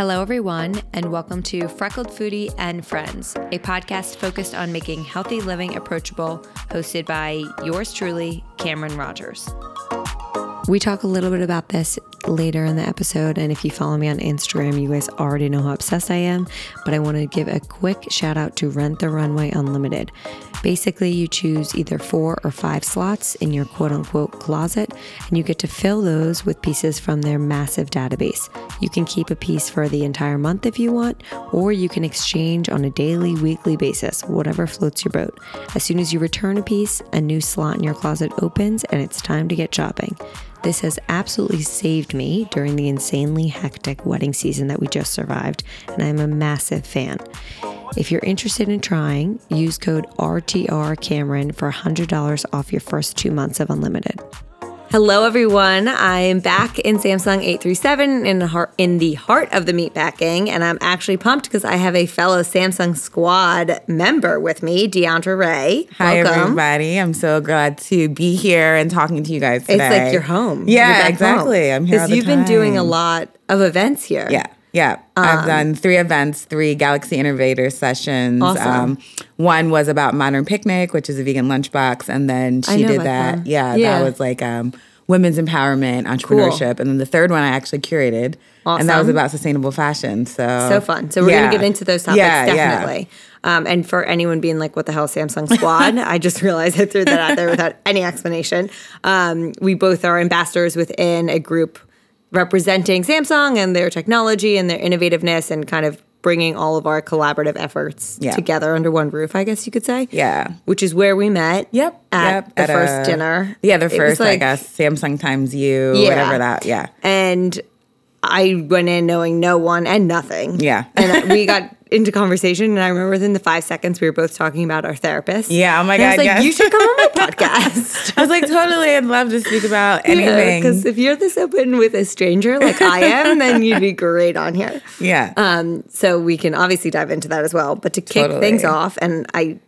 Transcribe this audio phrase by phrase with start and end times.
[0.00, 5.42] Hello, everyone, and welcome to Freckled Foodie and Friends, a podcast focused on making healthy
[5.42, 6.38] living approachable,
[6.70, 9.46] hosted by yours truly, Cameron Rogers.
[10.68, 13.98] We talk a little bit about this later in the episode, and if you follow
[13.98, 16.48] me on Instagram, you guys already know how obsessed I am.
[16.86, 20.12] But I want to give a quick shout out to Rent the Runway Unlimited.
[20.62, 24.92] Basically, you choose either four or five slots in your quote unquote closet,
[25.28, 28.48] and you get to fill those with pieces from their massive database.
[28.80, 32.04] You can keep a piece for the entire month if you want, or you can
[32.04, 35.38] exchange on a daily, weekly basis, whatever floats your boat.
[35.74, 39.00] As soon as you return a piece, a new slot in your closet opens, and
[39.00, 40.16] it's time to get shopping.
[40.62, 45.64] This has absolutely saved me during the insanely hectic wedding season that we just survived,
[45.88, 47.18] and I'm a massive fan.
[47.96, 53.58] If you're interested in trying, use code RTRCameron for $100 off your first two months
[53.58, 54.20] of unlimited.
[54.90, 55.86] Hello, everyone.
[55.86, 60.64] I'm back in Samsung 837 in the heart, in the heart of the meatpacking, and
[60.64, 65.86] I'm actually pumped because I have a fellow Samsung Squad member with me, Dyandra Raye.
[65.98, 66.40] Hi, Welcome.
[66.42, 66.96] everybody.
[66.98, 69.74] I'm so glad to be here and talking to you guys today.
[69.86, 70.68] It's like you're home.
[70.68, 71.68] Yeah, You're exactly.
[71.70, 71.76] home.
[71.76, 74.26] I'm here Because you've been doing a lot of events here.
[74.28, 74.92] Yeah, yeah.
[75.16, 78.42] Um, I've done three events, three Galaxy Innovator sessions.
[78.42, 78.98] Um, Awesome.
[79.36, 83.46] one was about Modern Picnic, which is a vegan lunchbox, and then she did that.
[83.46, 83.98] Yeah, Yeah.
[83.98, 84.72] that was like um,
[85.06, 89.30] women's empowerment, entrepreneurship, and then the third one I actually curated, and that was about
[89.30, 90.24] sustainable fashion.
[90.26, 91.10] So So fun.
[91.10, 91.40] So we're yeah.
[91.46, 92.54] gonna get into those topics Yeah, yeah.
[92.54, 93.08] definitely.
[93.42, 96.84] Um, and for anyone being like, "What the hell, Samsung Squad?" I just realized I
[96.84, 98.68] threw that out there without any explanation.
[99.02, 101.78] Um, we both are ambassadors within a group
[102.32, 107.00] representing Samsung and their technology and their innovativeness, and kind of bringing all of our
[107.00, 108.32] collaborative efforts Yeah.
[108.32, 109.34] together under one roof.
[109.34, 110.06] I guess you could say.
[110.10, 110.48] Yeah.
[110.66, 111.68] Which is where we met.
[111.70, 111.98] Yep.
[112.12, 112.54] At yep.
[112.54, 113.56] the at first a- dinner.
[113.62, 116.08] Yeah, the first, I guess, Samsung times you, Yeah.
[116.10, 116.66] whatever that.
[116.66, 116.86] Yeah.
[117.02, 117.58] and
[118.22, 120.60] I went in knowing no one and nothing.
[120.60, 120.84] Yeah.
[120.94, 124.34] and we got into conversation, and I remember within the five seconds we were both
[124.34, 125.50] talking about our therapist.
[125.50, 126.44] Yeah, oh my And I was God, like, yes.
[126.44, 128.12] you should come on my podcast.
[128.16, 130.62] I was like, totally, I'd love to speak about anything.
[130.62, 134.36] Because if you're this open with a stranger like I am, then you'd be great
[134.36, 134.80] on here.
[135.00, 135.32] yeah.
[135.36, 137.76] Um, so we can obviously dive into that as well.
[137.76, 138.40] But to kick Totally.
[138.40, 139.58] things off, and I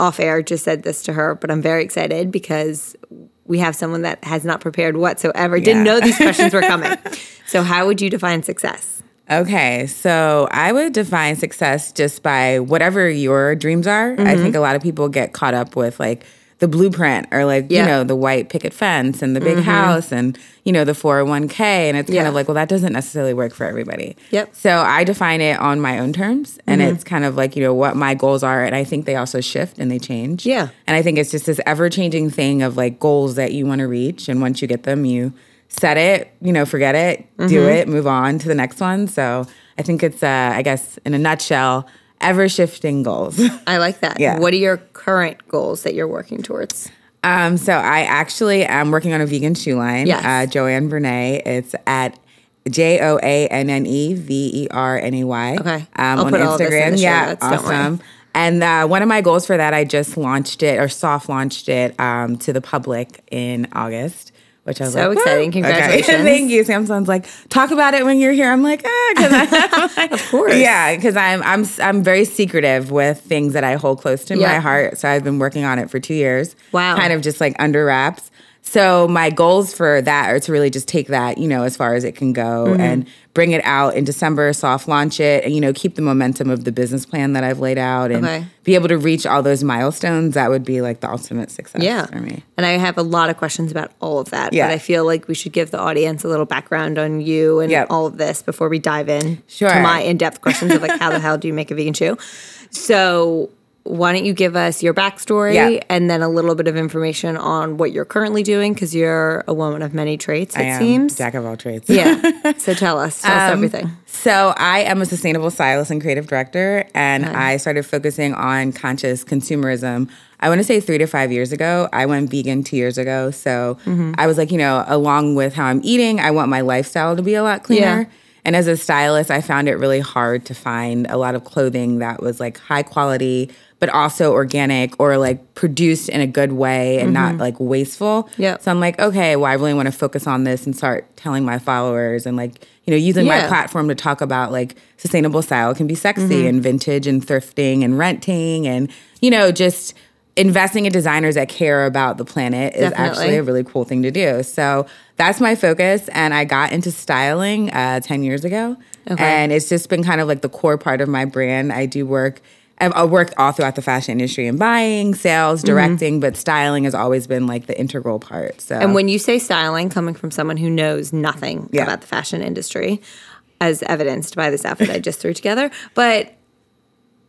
[0.00, 2.96] off air just said this to her, but I'm very excited because
[3.44, 6.96] we have someone that has not prepared whatsoever, didn't know these questions were coming.
[7.46, 9.02] so how would you define success?
[9.40, 14.12] Okay, so I would define success just by whatever your dreams are.
[14.12, 14.42] I Mm-hmm.
[14.42, 16.24] think a lot of people get caught up with like
[16.58, 17.80] the blueprint or like, Yeah.
[17.80, 17.88] Mm-hmm.
[17.88, 21.58] you know, the white picket fence and the big house and, you know, the 401k.
[21.60, 22.28] And it's kind Yeah.
[22.28, 24.16] of like, well, that doesn't necessarily work for everybody.
[24.30, 24.46] Yep.
[24.48, 24.54] Mm-hmm.
[24.56, 27.74] So I define it on my own terms and it's kind of like, you know,
[27.74, 28.62] what my goals are.
[28.64, 30.46] And I think they also shift and they change.
[30.46, 30.68] Yeah.
[30.86, 33.80] And I think it's just this ever changing thing of like goals that you want
[33.80, 34.28] to reach.
[34.28, 35.32] And once you get them, you
[35.72, 37.68] set it, you know, forget it, do Mm-hmm.
[37.68, 39.06] it, move on to the next one.
[39.08, 39.46] So
[39.78, 41.86] I think it's, uh, I guess, in a nutshell,
[42.20, 43.40] ever shifting goals.
[43.66, 44.20] I like that.
[44.20, 44.38] Yeah.
[44.38, 46.90] What are your current goals that you're working towards?
[47.24, 50.06] um, so I actually am working on a vegan shoe line.
[50.06, 50.24] Yes.
[50.24, 51.40] Uh, Joanne Vernay.
[51.46, 52.18] It's at
[52.70, 55.56] J O A N N E V E R N E Y.
[55.60, 55.74] Okay.
[55.74, 56.90] Um, I'll on put all this in Instagram.
[56.92, 57.26] the show yeah.
[57.26, 58.00] notes, awesome.
[58.34, 61.68] And uh, one of my goals for that, I just launched it or soft launched
[61.68, 64.31] it um, to the public in August.
[64.64, 65.50] Which I was So like, exciting.
[65.52, 66.08] Congratulations.
[66.08, 66.22] Okay.
[66.38, 66.62] Thank you.
[66.64, 68.50] Samsung's like, talk about it when you're here.
[68.50, 69.32] I'm like, ah, because
[69.96, 70.54] I'm Of course.
[70.54, 74.52] yeah, because I'm I'm I'm very secretive with things that I hold close to Yeah.
[74.52, 74.98] my heart.
[74.98, 76.54] So I've been working on it for two years.
[76.70, 76.96] Wow.
[76.96, 78.30] kind of just like under wraps.
[78.64, 81.94] So my goals for that are to really just take that, you know, as far
[81.94, 82.80] as it can go Mm-hmm.
[82.80, 86.48] and bring it out in December, soft launch it, and you know, keep the momentum
[86.50, 88.46] of the business plan that I've laid out and Okay.
[88.62, 90.34] be able to reach all those milestones.
[90.34, 92.06] That would be like the ultimate success Yeah.
[92.06, 92.44] for me.
[92.56, 94.52] And I have a lot of questions about all of that.
[94.52, 94.68] Yeah.
[94.68, 97.70] But I feel like we should give the audience a little background on you and
[97.70, 97.86] Yep.
[97.90, 99.70] all of this before we dive in Sure.
[99.72, 101.94] to my in depth questions of like how the hell do you make a vegan
[101.94, 102.16] shoe?
[102.70, 103.50] So
[103.84, 105.82] why don't you give us your backstory Yeah.
[105.90, 108.74] and then a little bit of information on what you're currently doing?
[108.74, 111.16] Because you're a woman of many traits, it I am seems.
[111.16, 111.88] jack of all trades.
[111.90, 112.30] Yeah.
[112.58, 113.22] So tell us.
[113.22, 113.90] Tell us Um, everything.
[114.06, 119.24] So I am a sustainable stylist and creative director, and I started focusing on conscious
[119.24, 120.08] consumerism.
[120.38, 121.88] I want to say three to five years ago.
[121.92, 124.12] I went vegan two years ago, so Mm-hmm.
[124.18, 127.22] I was like, you know, along with how I'm eating, I want my lifestyle to
[127.22, 128.02] be a lot cleaner.
[128.02, 128.04] Yeah.
[128.44, 131.98] And as a stylist, I found it really hard to find a lot of clothing
[132.00, 133.50] that was like high quality,
[133.82, 138.28] but also organic or like produced in a good way and not like wasteful.
[138.38, 138.62] Mm-hmm.
[138.62, 141.44] So I'm like, okay, well, I really want to focus on this and start telling
[141.44, 143.40] my followers and like, you know, using Yeah.
[143.42, 146.46] my platform to talk about like sustainable style can be sexy Mm-hmm.
[146.46, 148.88] and vintage and thrifting and renting and,
[149.20, 149.94] you know, just
[150.36, 153.08] investing in designers that care about the planet is Definitely.
[153.08, 154.44] actually a really cool thing to do.
[154.44, 154.86] So
[155.16, 156.08] that's my focus.
[156.10, 158.76] And I got into styling uh, 10 years ago.
[159.10, 159.24] Okay.
[159.24, 161.72] And it's just been kind of like the core part of my brand.
[161.72, 162.40] I do work.
[162.82, 165.66] I've I worked all throughout the fashion industry in buying, sales, Mm-hmm.
[165.66, 168.60] directing, but styling has always been like the integral part.
[168.60, 171.82] So And when you say styling, coming from someone who knows nothing Yeah.
[171.84, 173.00] about the fashion industry,
[173.60, 176.34] as evidenced by this outfit I just threw together, but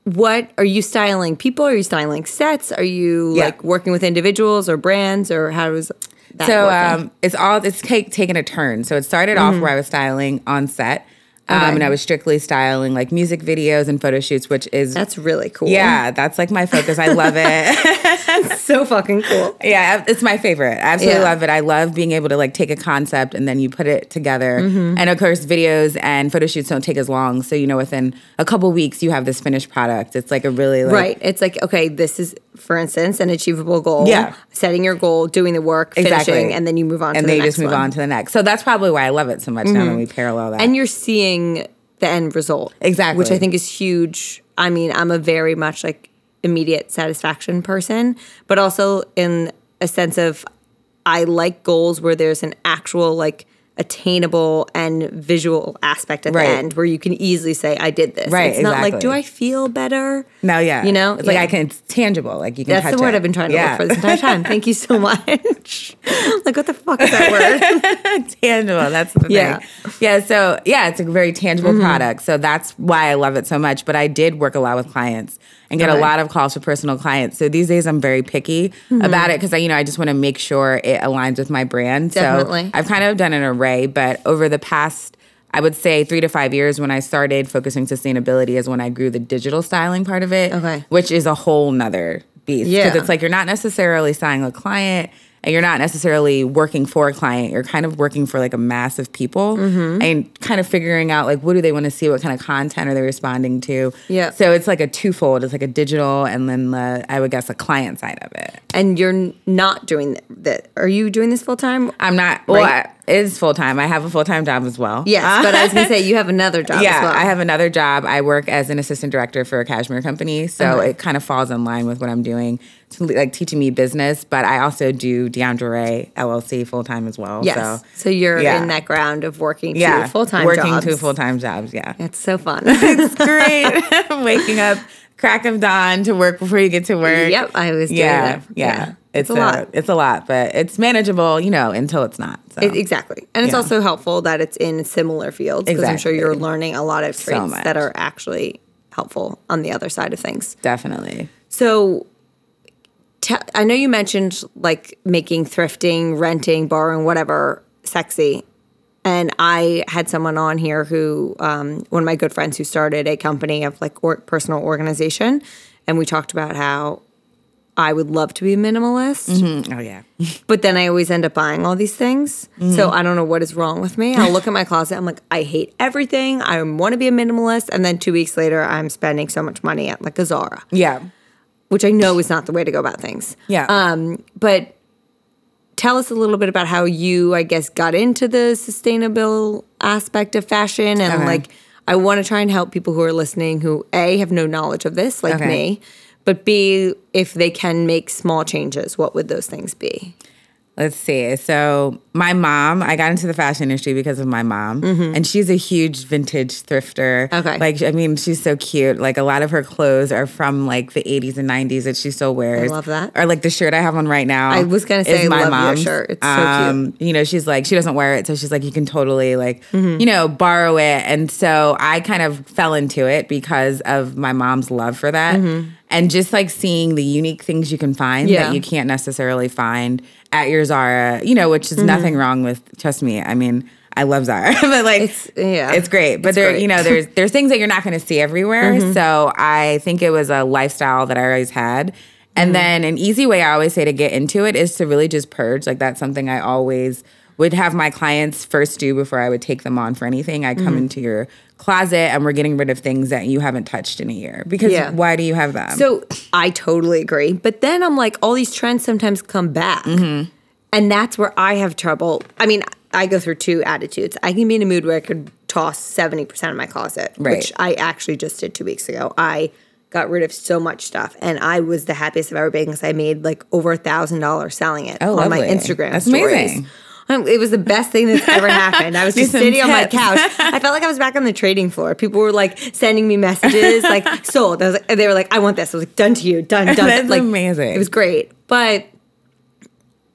[0.05, 1.65] what are you styling people?
[1.65, 2.71] Are you styling sets?
[2.71, 3.45] Are you Yeah.
[3.45, 5.91] like working with individuals or brands or how does
[6.35, 8.83] that So um, it's all it's take, taken a turn.
[8.83, 11.07] So it started off where I was styling on set,
[11.50, 11.75] um, Mm-hmm.
[11.75, 15.50] And I was strictly styling like music videos and photo shoots, which is That's really
[15.50, 15.68] cool.
[15.69, 16.98] yeah, that's like my focus.
[17.00, 18.57] I love it.
[18.60, 19.57] so fucking cool.
[19.63, 20.78] yeah, it's my favorite.
[20.78, 21.30] I absolutely Yeah.
[21.30, 21.50] love it.
[21.50, 24.60] I love being able to like take a concept and then you put it together.
[24.62, 24.98] Mm-hmm.
[24.98, 27.44] And of course, videos and photo shoots don't take as long.
[27.44, 30.16] So you know, within a couple weeks, you have this finished product.
[30.16, 31.18] It's like a really like, Right.
[31.22, 34.07] It's like, okay, this is, for instance, an achievable goal.
[34.07, 34.35] Yeah.
[34.51, 36.53] Setting your goal, doing the work, finishing, Exactly.
[36.53, 37.81] and then you move on and to then the just move one.
[37.81, 38.31] on to the next.
[38.33, 39.97] So that's probably why I love it so much now that mm-hmm.
[39.97, 40.61] we parallel that.
[40.61, 41.67] and you're seeing
[42.00, 43.17] the end result Exactly.
[43.17, 46.09] which i think is huge i mean i'm a very much like
[46.44, 48.17] immediate satisfaction person
[48.47, 50.44] but also in a sense of
[51.05, 53.45] i like goals where there's an actual like
[53.78, 56.48] attainable and visual aspect at Right.
[56.48, 59.12] the end where you can easily say i did this Right, it's not like do
[59.12, 61.14] i feel better no, yeah, You know?
[61.14, 61.44] it's like Yeah.
[61.44, 61.68] I can.
[61.68, 62.38] It's tangible.
[62.38, 62.84] Like you can.
[62.84, 63.16] that's the word it.
[63.16, 63.72] I've been trying to Yeah.
[63.72, 64.44] look for this entire time.
[64.54, 65.96] Thank you so much.
[66.46, 68.30] like, what the fuck is that word?
[68.42, 68.90] tangible.
[68.90, 69.60] That's the Yeah.
[69.60, 69.94] thing.
[70.02, 70.20] Yeah.
[70.20, 71.81] So yeah, it's a very tangible mm-hmm.
[71.81, 72.24] product.
[72.24, 73.86] So that's why I love it so much.
[73.86, 75.40] But I did work a lot with clients
[75.74, 77.38] and get a lot of calls for personal clients.
[77.38, 79.02] So these days I'm very picky mm-hmm.
[79.02, 81.50] about it because I, you know, I just want to make sure it aligns with
[81.50, 82.12] my brand.
[82.12, 82.66] Definitely.
[82.66, 85.18] So I've kind of done an array, but over the past
[85.56, 88.90] I would say three to five years when I started focusing sustainability is when I
[88.90, 90.52] grew the digital styling part of it.
[90.52, 90.84] Okay.
[90.90, 92.70] Which is a whole nother beast.
[92.70, 92.96] Yeah.
[92.96, 95.12] It's like you're not necessarily styling a client
[95.44, 97.51] and you're not necessarily working for a client.
[97.51, 100.01] You're kind of working for like a mass of people Mm-hmm.
[100.01, 102.45] and kind of figuring out like what do they want to see, what kind of
[102.45, 103.92] content are they responding to.
[104.07, 104.31] Yeah.
[104.31, 105.44] So it's like a twofold.
[105.44, 108.60] It's like a digital and then the I would guess a client side of it.
[108.74, 110.68] and you're not doing that.
[110.78, 111.92] Are you doing this full time?
[112.00, 112.86] I'm not well Right.
[112.86, 113.80] I, it is full time.
[113.80, 115.04] I have a full time job as well.
[115.06, 117.12] Yes, but I was gonna say you have another job yeah, as well.
[117.13, 118.06] I have another job.
[118.06, 120.92] I work as an assistant director for a cashmere company, so Okay.
[120.92, 122.60] it kind of falls in line with what I'm doing,
[122.98, 124.24] to, like teaching me business.
[124.24, 127.42] But I also do Dyandra LLC full time as well.
[127.44, 127.56] Yes.
[127.81, 128.62] So, So, you're yeah.
[128.62, 130.86] in that ground of working yeah, two full time working jobs.
[130.86, 131.74] two full time jobs.
[131.74, 132.63] Yeah, It's so fun.
[132.66, 134.24] it's great.
[134.24, 134.78] Waking up
[135.18, 137.30] crack of dawn to work before you get to work.
[137.31, 138.06] Yep, I was yeah.
[138.06, 138.94] Yeah, Yeah.
[139.13, 139.69] It's, It's a lot.
[139.74, 142.39] It's a lot, but it's manageable, you know, until it's not.
[142.51, 142.62] So.
[142.62, 143.28] It- exactly.
[143.36, 143.57] And it's Yeah.
[143.57, 147.16] also helpful that it's in similar fields because I'm sure you're learning a lot of
[147.16, 147.63] traits much.
[147.63, 148.60] that are actually
[148.92, 150.56] helpful on the other side of things.
[150.63, 151.30] Definitely.
[151.50, 152.07] So
[153.24, 158.44] te- I know you mentioned like making thrifting, renting, borrowing, whatever sexy.
[159.06, 163.08] And I had someone on here who, um, one of my good friends who started
[163.08, 165.42] a company of like or- personal organization.
[165.88, 167.02] And we talked about how
[167.75, 170.04] I would love to be a minimalist, Mm, Oh yeah.
[170.48, 172.48] but then I always end up buying all these things.
[172.75, 174.16] So I don't know what is wrong with me.
[174.16, 174.96] I'll look at my closet.
[174.96, 176.42] I'm like, I hate everything.
[176.42, 177.70] I want to be a minimalist.
[177.74, 181.02] And then two weeks later, I'm spending so much money at like a Zara Yeah.
[181.74, 183.36] Which I know is not the way to go about things.
[183.48, 183.66] Yeah.
[183.68, 184.75] Um, but
[185.75, 190.36] tell us a little bit about how you, I guess, got into the sustainable aspect
[190.36, 191.25] of fashion and Okay.
[191.25, 191.50] like
[191.88, 194.86] I want to try and help people who are listening who A have no knowledge
[194.86, 195.48] of this, like Okay.
[195.48, 195.82] me,
[196.24, 200.15] but B, if they can make small changes, what would those things be?
[200.75, 201.36] Let's see.
[201.36, 205.48] So my mom, I got into the fashion industry because of my mom, and she's
[205.51, 207.30] a huge vintage thrifter.
[207.30, 207.48] Mm-hmm.
[207.48, 207.58] Okay.
[207.60, 208.98] like I mean, she's so cute.
[208.98, 212.10] Like a lot of her clothes are from like the '80s and '90s that she
[212.10, 212.72] still wears.
[212.72, 213.12] I love that.
[213.15, 214.50] Or like the shirt I have on right now.
[214.50, 216.10] I was gonna say, is I love your shirt.
[216.10, 217.01] It's so cute.
[217.01, 219.62] You know, she's like she doesn't wear it, so she's like you can totally like
[219.74, 220.00] Mm-hmm.
[220.00, 221.03] you know borrow it.
[221.06, 225.39] And so I kind of fell into it because of my mom's love for that.
[225.93, 228.33] And just like seeing the unique things you can find Mm-hmm.
[228.33, 228.43] Yeah.
[228.47, 232.62] that you can't necessarily find at your Zara, you know, which is nothing wrong with.
[232.77, 235.71] Trust me, I mean, I love Zara, but like, It's- yeah.
[235.73, 236.17] it's great.
[236.17, 236.55] But It's there, great.
[236.55, 236.62] Mm-hmm.
[236.63, 238.91] you know, there's there's things that you're not going to see everywhere.
[238.93, 241.93] So I think it was a lifestyle that I always had.
[242.35, 242.53] And Mm-hmm.
[242.53, 245.29] then an easy way I always say to get into it is to really just
[245.29, 245.67] purge.
[245.67, 247.03] Like that's something I always
[247.38, 250.46] would have my clients first do before I would take them on for anything.
[250.46, 250.66] I Mm-hmm.
[250.66, 254.10] come into your closet and we're getting rid of things that you haven't touched in
[254.10, 254.44] a year.
[254.48, 254.90] Because Yeah.
[254.92, 255.72] why do you have them?
[255.78, 257.34] So I totally agree.
[257.34, 259.84] But then I'm like, all these trends sometimes come back.
[259.86, 260.30] Mm-hmm.
[260.74, 262.22] And that's where I have trouble.
[262.40, 262.63] I mean,
[262.94, 264.18] I go through two attitudes.
[264.24, 267.38] I can be in a mood where I could toss 70% of my closet, Right.
[267.38, 269.13] which I actually just did two weeks ago.
[269.18, 269.52] I
[269.92, 272.84] got rid of so much stuff, and I was the happiest I've ever been because
[272.84, 275.40] I made like over a thousand dollars selling it Oh, on my.
[275.42, 275.92] Instagram.
[275.92, 276.25] That's stories.
[276.25, 276.66] amazing.
[277.10, 278.98] It was the best thing that's ever happened.
[278.98, 280.19] I was just sitting on my couch.
[280.39, 281.93] I felt like I was back on the trading floor.
[281.95, 284.62] People were like sending me messages, like sold.
[284.62, 285.74] I was like, they were like, I want this.
[285.74, 286.75] I was like, done to you, done, done.
[286.88, 287.74] That's like, amazing.
[287.74, 288.88] It was great, but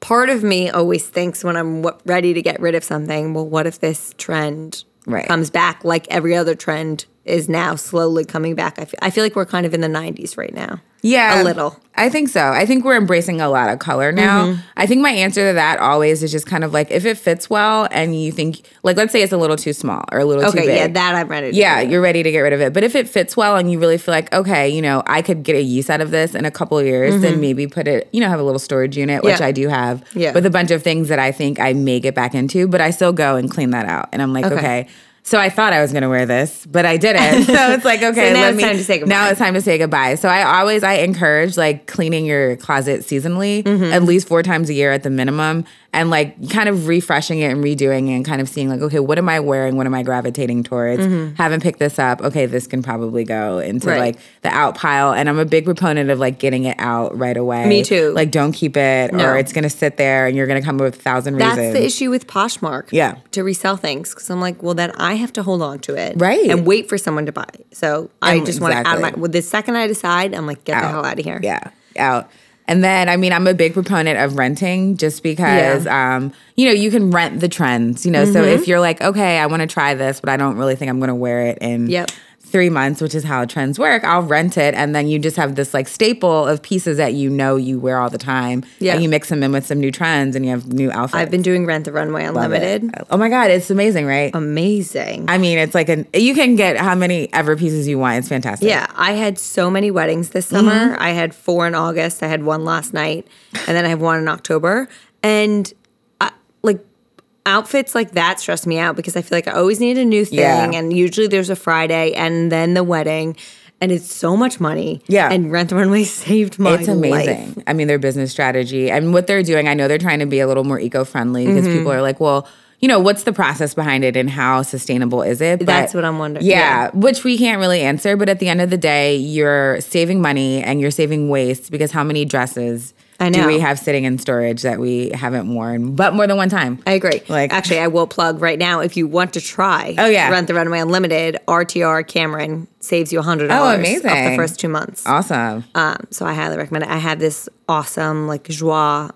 [0.01, 3.47] part of me always thinks when I'm w- ready to get rid of something, well,
[3.47, 5.27] what if this trend Right.
[5.27, 8.79] comes back like every other trend is now slowly coming back?
[8.79, 10.81] I feel, I feel like we're kind of in the 90s right now.
[11.03, 11.43] Yeah.
[11.43, 11.77] A little.
[11.95, 12.41] I think so.
[12.53, 14.47] I think we're embracing a lot of color now.
[14.47, 14.61] Mm-hmm.
[14.77, 17.51] I think my answer to that always is just kind of like if it fits
[17.51, 20.45] well and you think like let's say it's a little too small or a little
[20.45, 20.77] too Okay, big.
[20.77, 22.73] yeah, that I'm ready to yeah, you're ready to get rid of it.
[22.73, 25.43] But if it fits well and you really feel like, okay, you know, I could
[25.43, 28.09] get a use out of this in a couple of years, then maybe put it,
[28.13, 29.43] you know, have a little storage unit, which Mm-hmm.
[29.43, 29.49] Yeah.
[29.49, 30.33] I do have, Yeah.
[30.35, 32.91] with a bunch of things that I think I may get back into, but I
[32.91, 34.09] still go and clean that out.
[34.13, 34.55] And I'm like, Okay.
[34.57, 34.89] okay.
[35.29, 37.45] So I thought I was gonna wear this, but I didn't.
[37.59, 39.15] So it's like, okay, now let it's me, time to say goodbye.
[39.15, 40.15] Now it's time to say goodbye.
[40.15, 43.93] So I always I encourage like cleaning your closet seasonally, Mm-hmm.
[43.93, 47.51] at least four times a year at the minimum, and like kind of refreshing it
[47.53, 49.77] and redoing it and kind of seeing like, okay, what am I wearing?
[49.77, 51.05] What am I gravitating towards?
[51.37, 52.23] Haven't picked this up.
[52.23, 53.89] Okay, this can probably go into Mm-hmm.
[53.89, 54.15] Right.
[54.17, 55.13] like the out pile.
[55.13, 57.67] And I'm a big proponent of like getting it out right away.
[57.69, 58.13] Me too.
[58.13, 59.25] Like don't keep it No.
[59.27, 61.75] or it's gonna sit there and you're gonna come up with a thousand That's reasons.
[61.75, 62.89] the issue with Poshmark.
[62.93, 63.17] Yeah.
[63.33, 64.15] To resell things.
[64.15, 66.15] Because I'm like, well, then I have to hold on to it.
[66.17, 66.51] Right.
[66.51, 67.47] And wait for someone to buy.
[67.73, 70.65] So I Um, just want to add my, well, the second I decide, I'm like,
[70.65, 71.39] get the hell out of here.
[71.43, 72.29] Yeah, out.
[72.71, 76.73] And then, I mean, I'm a big proponent of renting just because, um, you know,
[76.73, 78.27] you can rent the trends, you know.
[78.27, 78.61] So Mm-hmm.
[78.61, 80.99] if you're like, okay, I want to try this, but I don't really think I'm
[80.99, 82.11] going to wear it in Yep.
[82.49, 84.75] Three months, which is how trends work, I'll rent it.
[84.75, 87.99] And then you just have this like staple of pieces that you know you wear
[87.99, 88.65] all the time.
[88.79, 88.95] Yeah.
[88.95, 91.15] And you mix them in with some new trends and you have new outfits.
[91.15, 92.91] I've been doing Rent the Runway Unlimited.
[93.11, 94.35] Oh my God, it's amazing, right?
[94.35, 95.27] Amazing.
[95.29, 98.19] I mean, it's like an, you can get how many ever pieces you want.
[98.19, 98.69] It's fantastic.
[98.69, 100.73] Yeah, I had so many weddings this summer.
[100.73, 101.03] Mm-hmm.
[101.03, 102.23] I had four in August.
[102.23, 103.27] I had one last night,
[103.67, 104.89] and then I have one in October.
[105.23, 105.73] And
[106.21, 106.85] I, like
[107.49, 110.25] outfits like that stress me out because I feel like I always need a new
[110.25, 110.71] thing, Yeah.
[110.73, 113.37] and usually there's a Friday and then the wedding,
[113.81, 115.01] and it's so much money.
[115.09, 115.31] Yeah.
[115.33, 117.55] and Rent the Runway saved my It's amazing.
[117.55, 117.65] life.
[117.67, 119.69] I mean, their business strategy and what they're doing.
[119.69, 121.79] I know they're trying to be a little more eco friendly because Mm-hmm.
[121.79, 122.47] people are like, well,
[122.81, 125.59] you know, what's the process behind it and how sustainable is it?
[125.59, 126.47] But That's what I'm wondering.
[126.47, 126.91] Yeah, Yeah.
[126.95, 128.17] which we can't really answer.
[128.17, 131.91] But at the end of the day, you're saving money and you're saving waste because
[131.91, 136.15] how many dresses I do we have sitting in storage that we haven't worn, but
[136.15, 136.81] more than one time?
[136.87, 137.21] I agree.
[137.29, 139.97] Like- actually, I will plug right now if you want to try.
[139.99, 140.31] Oh, yeah.
[140.31, 141.37] Rent the Runway Unlimited.
[141.49, 143.61] RTR Cameron saves you a hundred dollars.
[143.61, 144.31] Oh, Off amazing.
[144.31, 145.05] the first two months.
[145.07, 145.65] Awesome.
[145.75, 146.91] Um, so I highly recommend it.
[146.91, 149.11] I have this awesome like joie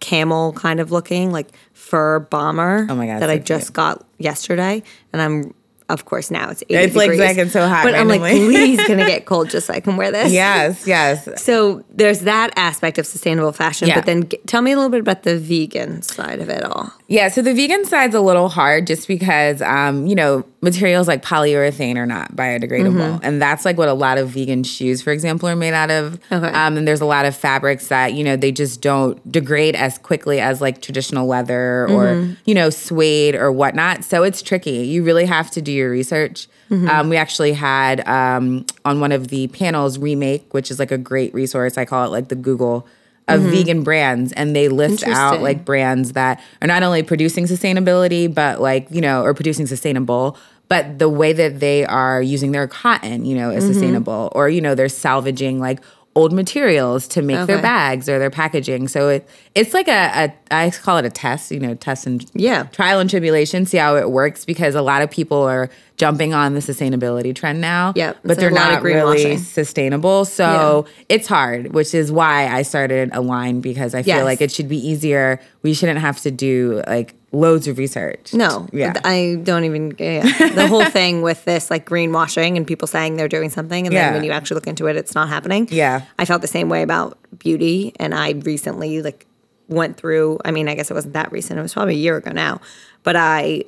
[0.00, 2.86] camel kind of looking like fur bomber.
[2.90, 3.74] Oh my God, that I so just cute.
[3.74, 4.82] got yesterday,
[5.12, 5.54] and I'm
[5.88, 7.28] of course now it's 80 It's, like, degrees.
[7.28, 8.54] fucking so hot But I'm like, randomly.
[8.76, 10.32] please gonna get cold just so I can wear this.
[10.32, 11.28] yes, yes.
[11.42, 13.96] So there's that aspect of sustainable fashion, Yeah.
[13.96, 16.90] but then g- tell me a little bit about the vegan side of it all.
[17.08, 21.22] Yeah, so the vegan side's a little hard just because, um, you know, materials like
[21.22, 22.94] polyurethane are not biodegradable.
[22.94, 23.18] Mm-hmm.
[23.24, 26.14] And that's like what a lot of vegan shoes, for example, are made out of.
[26.32, 26.46] Okay.
[26.48, 29.98] Um, and there's a lot of fabrics that, you know, they just don't degrade as
[29.98, 32.32] quickly as like traditional leather or, Mm-hmm.
[32.46, 34.04] you know, suede or whatnot.
[34.04, 34.86] So it's tricky.
[34.86, 36.48] You really have to do your research.
[36.70, 36.88] Mm-hmm.
[36.88, 40.98] Um, we actually had um, on one of the panels, Remake, which is like a
[40.98, 41.76] great resource.
[41.76, 42.86] I call it like the Google
[43.26, 45.42] of vegan brands and they list out Mm-hmm.
[45.42, 50.36] Like brands that are not only producing sustainability, but like, you know, or producing sustainable,
[50.68, 53.72] but the way that they are using their cotton, you know, is Mm-hmm.
[53.72, 54.30] sustainable.
[54.34, 55.80] Or, you know, they're salvaging like
[56.16, 58.86] old materials to make their bags or their packaging.
[58.88, 62.24] So it it's like a, a I call it a test, you know, test and
[62.34, 62.64] Yeah.
[62.64, 66.54] trial and tribulation, see how it works because a lot of people are jumping on
[66.54, 67.92] the sustainability trend now.
[67.96, 70.24] Yep, But they're a lot of not really sustainable.
[70.24, 74.24] So it's hard, which is why I started a line because I feel Yes.
[74.24, 75.40] like it should be easier.
[75.62, 78.32] We shouldn't have to do like loads of research.
[78.32, 78.94] No, Yeah.
[79.04, 79.94] I don't even.
[79.98, 80.22] Yeah.
[80.50, 84.04] the whole thing with this like greenwashing and people saying they're doing something, and Yeah.
[84.06, 85.68] then when you actually look into it, it's not happening.
[85.70, 86.02] Yeah.
[86.18, 89.26] I felt the same way about beauty, and I recently like
[89.68, 90.38] went through.
[90.44, 92.60] I mean, I guess it wasn't that recent; it was probably a year ago now.
[93.02, 93.64] But I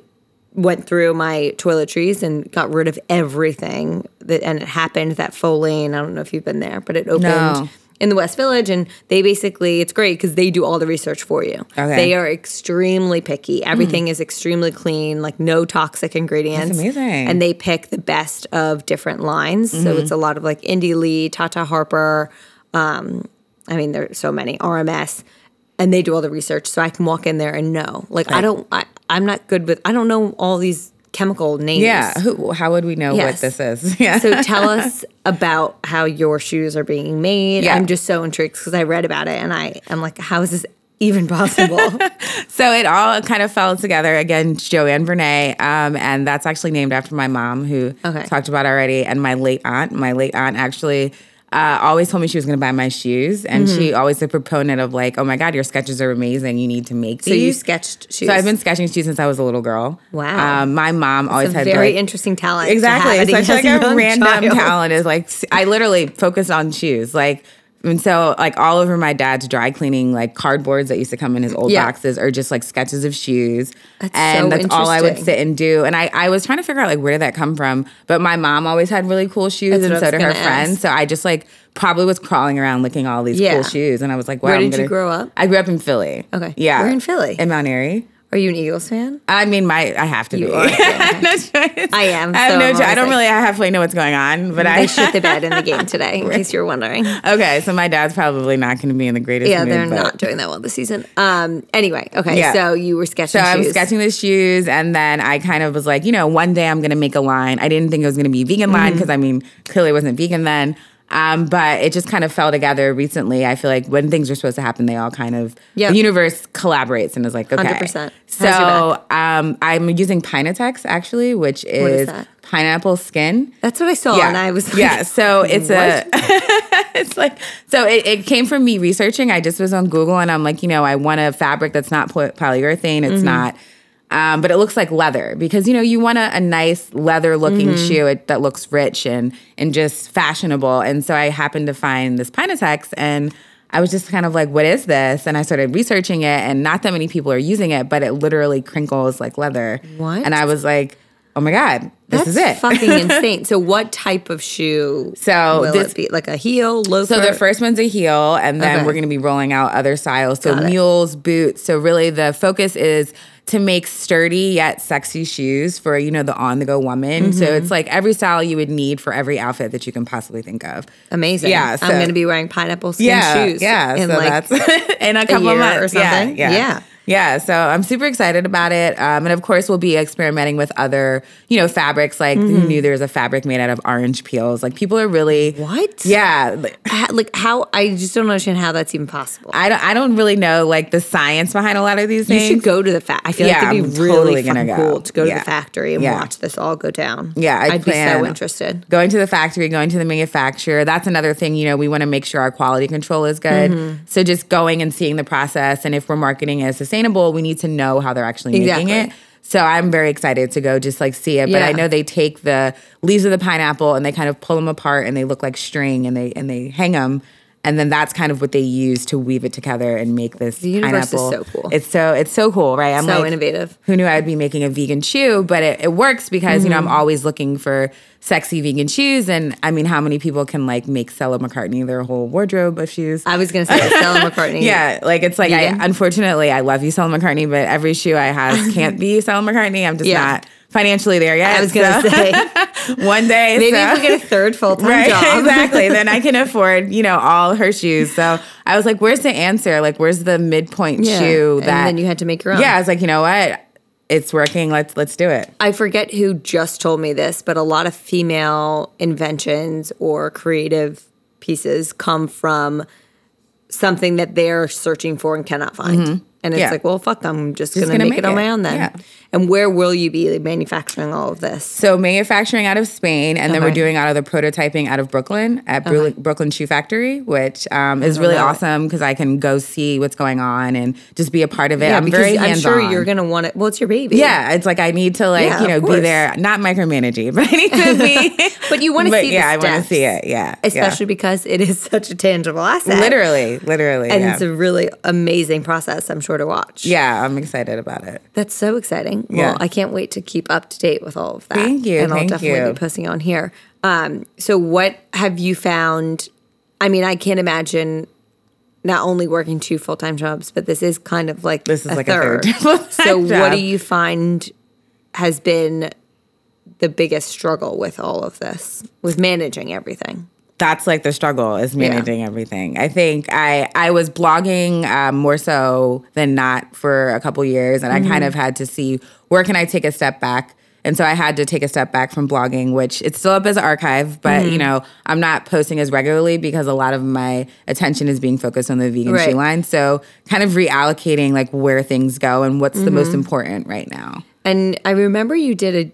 [0.53, 5.89] went through my toiletries and got rid of everything that, and it happened that Follain.
[5.93, 7.23] I don't know if you've been there, but it opened.
[7.23, 7.69] No.
[7.99, 11.23] In the West Village, and they basically, it's great because they do all the research
[11.23, 11.65] for you.
[11.71, 11.95] Okay.
[11.95, 13.63] They are extremely picky.
[13.63, 16.67] Everything is extremely clean, like no toxic ingredients.
[16.67, 17.01] That's amazing.
[17.01, 17.29] Mm-hmm.
[17.29, 19.71] And they pick the best of different lines.
[19.71, 22.29] So it's a lot of like Indie Lee, Tata Harper.
[22.73, 23.27] Um,
[23.67, 25.23] I mean, there's so many RMS,
[25.79, 26.67] and they do all the research.
[26.67, 28.05] So I can walk in there and know.
[28.09, 29.81] Like I don't, I, I'm not good with.
[29.85, 31.81] I don't know all these chemical names.
[31.81, 32.13] Yeah.
[32.19, 33.33] Who, how would we know Yes.
[33.33, 33.99] what this is?
[34.05, 34.19] Yeah.
[34.19, 37.63] So tell us about how your shoes are being made.
[37.63, 37.75] Yeah.
[37.75, 40.51] I'm just so intrigued because I read about it and I am like, how is
[40.51, 40.65] this
[40.99, 41.79] even possible?
[42.49, 44.55] So it all kind of fell together again.
[44.55, 48.23] Joanne Vernay, um, and that's actually named after my mom, who Okay.
[48.25, 49.91] talked about already, and my late aunt.
[49.91, 51.13] My late aunt actually
[51.51, 53.97] uh, always told me she was going to buy my shoes, and she Mm-hmm.
[53.97, 56.57] always a proponent of like, oh my god, your sketches are amazing.
[56.57, 57.33] You need to make these.
[57.33, 58.27] so you sketched shoes.
[58.27, 59.99] So I've been sketching shoes since I was a little girl.
[60.11, 60.63] Wow.
[60.63, 62.69] Um, my mom always a had very like, interesting talent.
[62.69, 63.17] Exactly.
[63.17, 64.51] have It's at such like young a random child.
[64.57, 67.13] talent is like I literally focused on shoes.
[67.13, 67.45] Like
[67.83, 71.37] and so like all over my dad's dry cleaning like cardboards that used to come
[71.37, 71.85] in his old Yeah.
[71.85, 73.71] boxes are just like sketches of shoes.
[73.99, 75.85] That's and so that's all I would sit and do.
[75.85, 77.85] And I, I was trying to figure out like where did that come from?
[78.07, 80.71] But my mom always had really cool shoes That's and so did her gonna friends.
[80.71, 80.81] ask.
[80.81, 83.53] So I just like probably was crawling around looking all these Yeah.
[83.53, 84.01] cool shoes.
[84.01, 85.31] And I was like, wow, Where did you gonna- grow up?
[85.37, 86.25] I grew up in Philly.
[86.33, 86.53] Okay.
[86.57, 86.81] Yeah.
[86.81, 87.35] Where in Philly?
[87.39, 88.07] In Mount Airy.
[88.29, 89.21] Are you an Eagles fan?
[89.29, 90.51] I mean, my I have to You be.
[90.53, 91.19] are, yeah.
[91.23, 91.49] no choice.
[91.93, 92.81] I am, I have so no choice.
[92.81, 95.45] I don't like- really halfway know what's going on, but I I shit the bed
[95.45, 97.07] in the game today, in case you're wondering.
[97.07, 99.49] Okay, so my dad's probably not going to be in the greatest.
[99.49, 101.05] Yeah, mood, they're but- not doing that well this season.
[101.15, 101.65] Um.
[101.73, 102.37] Anyway, okay.
[102.37, 102.51] Yeah.
[102.51, 105.73] So you were sketching So I was sketching the shoes, and then I kind of
[105.73, 107.59] was like, you know, one day I'm going to make a line.
[107.59, 108.97] I didn't think it was going to be a vegan line Mm-hmm.
[108.97, 110.75] because I mean, clearly it wasn't vegan then.
[111.09, 113.45] Um, but it just kind of fell together recently.
[113.45, 115.91] I feel like when things are supposed to happen, they all kind of Yep.
[115.91, 117.63] the universe collaborates and is like, okay.
[117.63, 118.11] 100%.
[118.27, 123.53] So um, I'm using Pinatex actually, which is, is pineapple skin.
[123.61, 125.03] That's what I saw, and I was like, yeah.
[125.03, 126.03] So it's a,
[126.95, 127.37] it's like,
[127.67, 129.31] so it, it came from me researching.
[129.31, 131.91] I just was on Google and I'm like, you know, I want a fabric that's
[131.91, 133.01] not poly- polyurethane.
[133.03, 133.13] Mm-hmm.
[133.13, 133.55] It's not,
[134.11, 137.37] um, but it looks like leather because you know you want a, a nice leather
[137.37, 137.87] looking Mm-hmm.
[137.87, 140.79] shoe it, that looks rich and and just fashionable.
[140.81, 143.33] And so I happened to find this Pinatex and.
[143.69, 145.27] I was just kind of like, what is this?
[145.27, 148.13] And I started researching it, and not that many people are using it, but it
[148.13, 149.81] literally crinkles like leather.
[149.97, 150.23] What?
[150.23, 150.97] And I was like,
[151.37, 152.57] oh my God, this That's is it.
[152.57, 153.45] fucking insane.
[153.45, 156.09] So what type of shoe So will this- it be?
[156.11, 157.13] Like a heel, loafer?
[157.13, 158.85] So the first one's a heel, and then Okay.
[158.85, 160.41] we're going to be rolling out other styles.
[160.41, 160.69] So Got it.
[160.69, 161.61] mules, boots.
[161.63, 163.13] So really, the focus is
[163.47, 167.31] to make sturdy yet sexy shoes for you know the on-the-go woman.
[167.33, 167.53] So Mm-hmm.
[167.63, 170.63] it's like every style you would need for every outfit that you can possibly think
[170.65, 170.85] of.
[171.11, 171.51] Amazing.
[171.51, 173.61] Yeah, I'm going to be wearing pineapple skin Yeah, shoes.
[173.61, 173.95] yeah.
[173.95, 176.37] In so like, that's in a couple or months Yeah, something?
[176.37, 176.57] Yeah, Yeah.
[176.57, 176.81] yeah.
[177.07, 180.71] Yeah, so I'm super excited about it, um, and of course we'll be experimenting with
[180.77, 182.19] other you know fabrics.
[182.19, 182.55] Like Mm-hmm.
[182.55, 184.61] who knew there was a fabric made out of orange peels?
[184.61, 186.05] Like people are really What?
[186.05, 186.55] Yeah.
[186.57, 186.77] like,
[187.11, 189.49] like how I just don't understand how that's even possible.
[189.53, 192.43] I don't, I don't really know like the science behind a lot of these things.
[192.43, 193.21] you should go to the fact.
[193.25, 194.75] I feel Yeah, like it'd I'm be really totally fucking go.
[194.75, 196.19] cool to go to the factory and Yeah.
[196.19, 197.33] watch this all go down.
[197.35, 198.87] Yeah, I would be so interested.
[198.89, 200.83] Going to the factory, going to the manufacturer.
[200.85, 203.71] That's another thing, you know, we want to make sure our quality control is good.
[203.71, 204.03] Mm-hmm.
[204.05, 205.85] So just going and seeing the process.
[205.85, 208.93] And if we're marketing as sustainable, we need to know how they're actually making Exactly.
[208.93, 209.11] it.
[209.43, 211.45] So I'm very excited to go just like see it.
[211.51, 211.67] But Yeah.
[211.67, 214.67] I know they take the leaves of the pineapple and they kind of pull them
[214.67, 217.21] apart and they look like string and they and they hang them.
[217.67, 220.59] And then that's kind of what they use to weave it together and make this
[220.59, 221.69] The universe is so cool.
[221.71, 222.93] It's so it's so cool, right?
[222.93, 223.77] I'm So like, innovative.
[223.83, 226.77] who knew I'd be making a vegan shoe, but it, it works because, you know,
[226.77, 226.87] Mm-hmm.
[226.87, 229.27] I'm always looking for sexy vegan shoes.
[229.29, 232.89] And I mean, how many people can like make Stella McCartney their whole wardrobe of
[232.89, 233.23] shoes?
[233.25, 234.61] I was gonna say Stella McCartney.
[234.73, 235.81] yeah, like it's like Vegan.
[235.81, 239.41] I unfortunately I love you, Stella McCartney, but every shoe I have can't be Stella
[239.41, 239.87] McCartney.
[239.87, 240.23] I'm just Yeah.
[240.23, 241.57] not financially there yet.
[241.57, 242.31] I was gonna so- say
[243.05, 243.57] one day.
[243.57, 245.39] maybe so- if we get a third full time Right, job.
[245.39, 245.89] exactly.
[245.89, 248.13] Then I can afford, you know, all her shoes.
[248.13, 249.79] So I was like, "Where's the answer?
[249.81, 251.19] Like, where's the midpoint Yeah.
[251.19, 252.61] shoe And that?" then you had to make your own.
[252.61, 253.63] Yeah, I was like, you know what?
[254.09, 254.69] It's working.
[254.71, 255.53] Let's let's do it.
[255.59, 261.03] I forget who just told me this, but a lot of female inventions or creative
[261.41, 262.85] pieces come from
[263.69, 265.99] something that they're searching for and cannot find.
[265.99, 266.57] And it's Mm-hmm.
[266.59, 266.71] Yeah.
[266.71, 268.75] like, well, fuck, I'm just, Just gonna, gonna make, it make on my own then.
[268.75, 268.95] Yeah.
[269.33, 271.65] And where will you be manufacturing all of this?
[271.65, 275.11] So manufacturing out of Spain, and then we're doing out of the prototyping out of
[275.11, 279.59] Brooklyn at Bru- Brooklyn Shoe Factory, which um, is really awesome because I can go
[279.59, 281.87] see what's going on and just be a part of it.
[281.87, 282.91] Yeah, I'm because very I'm sure hands-on.
[282.91, 283.55] you're gonna want it.
[283.55, 284.15] Well, it's your baby.
[284.17, 287.47] Yeah, it's like I need to like Yeah, you know be there, not micromanaging, but
[287.51, 288.49] I need to be.
[288.69, 290.25] But you wanna But see the Yeah, I want to see it.
[290.27, 292.99] Yeah, Especially because it is such a tangible asset.
[292.99, 294.09] literally, literally.
[294.09, 294.33] And yeah.
[294.33, 296.85] it's a really amazing process, I'm sure, to watch.
[296.85, 298.21] yeah, I'm excited about it.
[298.33, 299.16] That's so exciting.
[299.29, 299.57] Well, Yeah.
[299.59, 301.55] I can't wait to keep up to date with all of that.
[301.55, 302.73] Thank you, And I'll definitely you.
[302.73, 303.51] be posting on here.
[303.83, 306.29] Um, so, what have you found?
[306.81, 308.07] I mean, I can't imagine
[308.83, 311.91] not only working two full time jobs, but this is kind of like This is
[311.91, 312.45] a like third.
[312.45, 314.49] a third so, what do you find
[315.15, 315.89] has been
[316.79, 320.27] the biggest struggle with all of this, with managing everything?
[320.57, 322.77] That's like the struggle is managing everything.
[322.77, 327.83] I think I I was blogging um, more so than not for a couple years,
[327.83, 330.95] and I kind of had to see where can I take a step back And
[330.95, 333.57] so I had to take a step back from blogging, which it's still up as
[333.57, 334.51] an archive, but Mm-hmm.
[334.53, 338.37] you know, I'm not posting as regularly because a lot of my attention is being
[338.37, 339.29] focused on the vegan Right.
[339.31, 339.63] shoe line.
[339.63, 343.15] So kind of reallocating like where things go and what's the most Mm-hmm.
[343.19, 344.23] important right now.
[344.45, 345.91] And I remember you did a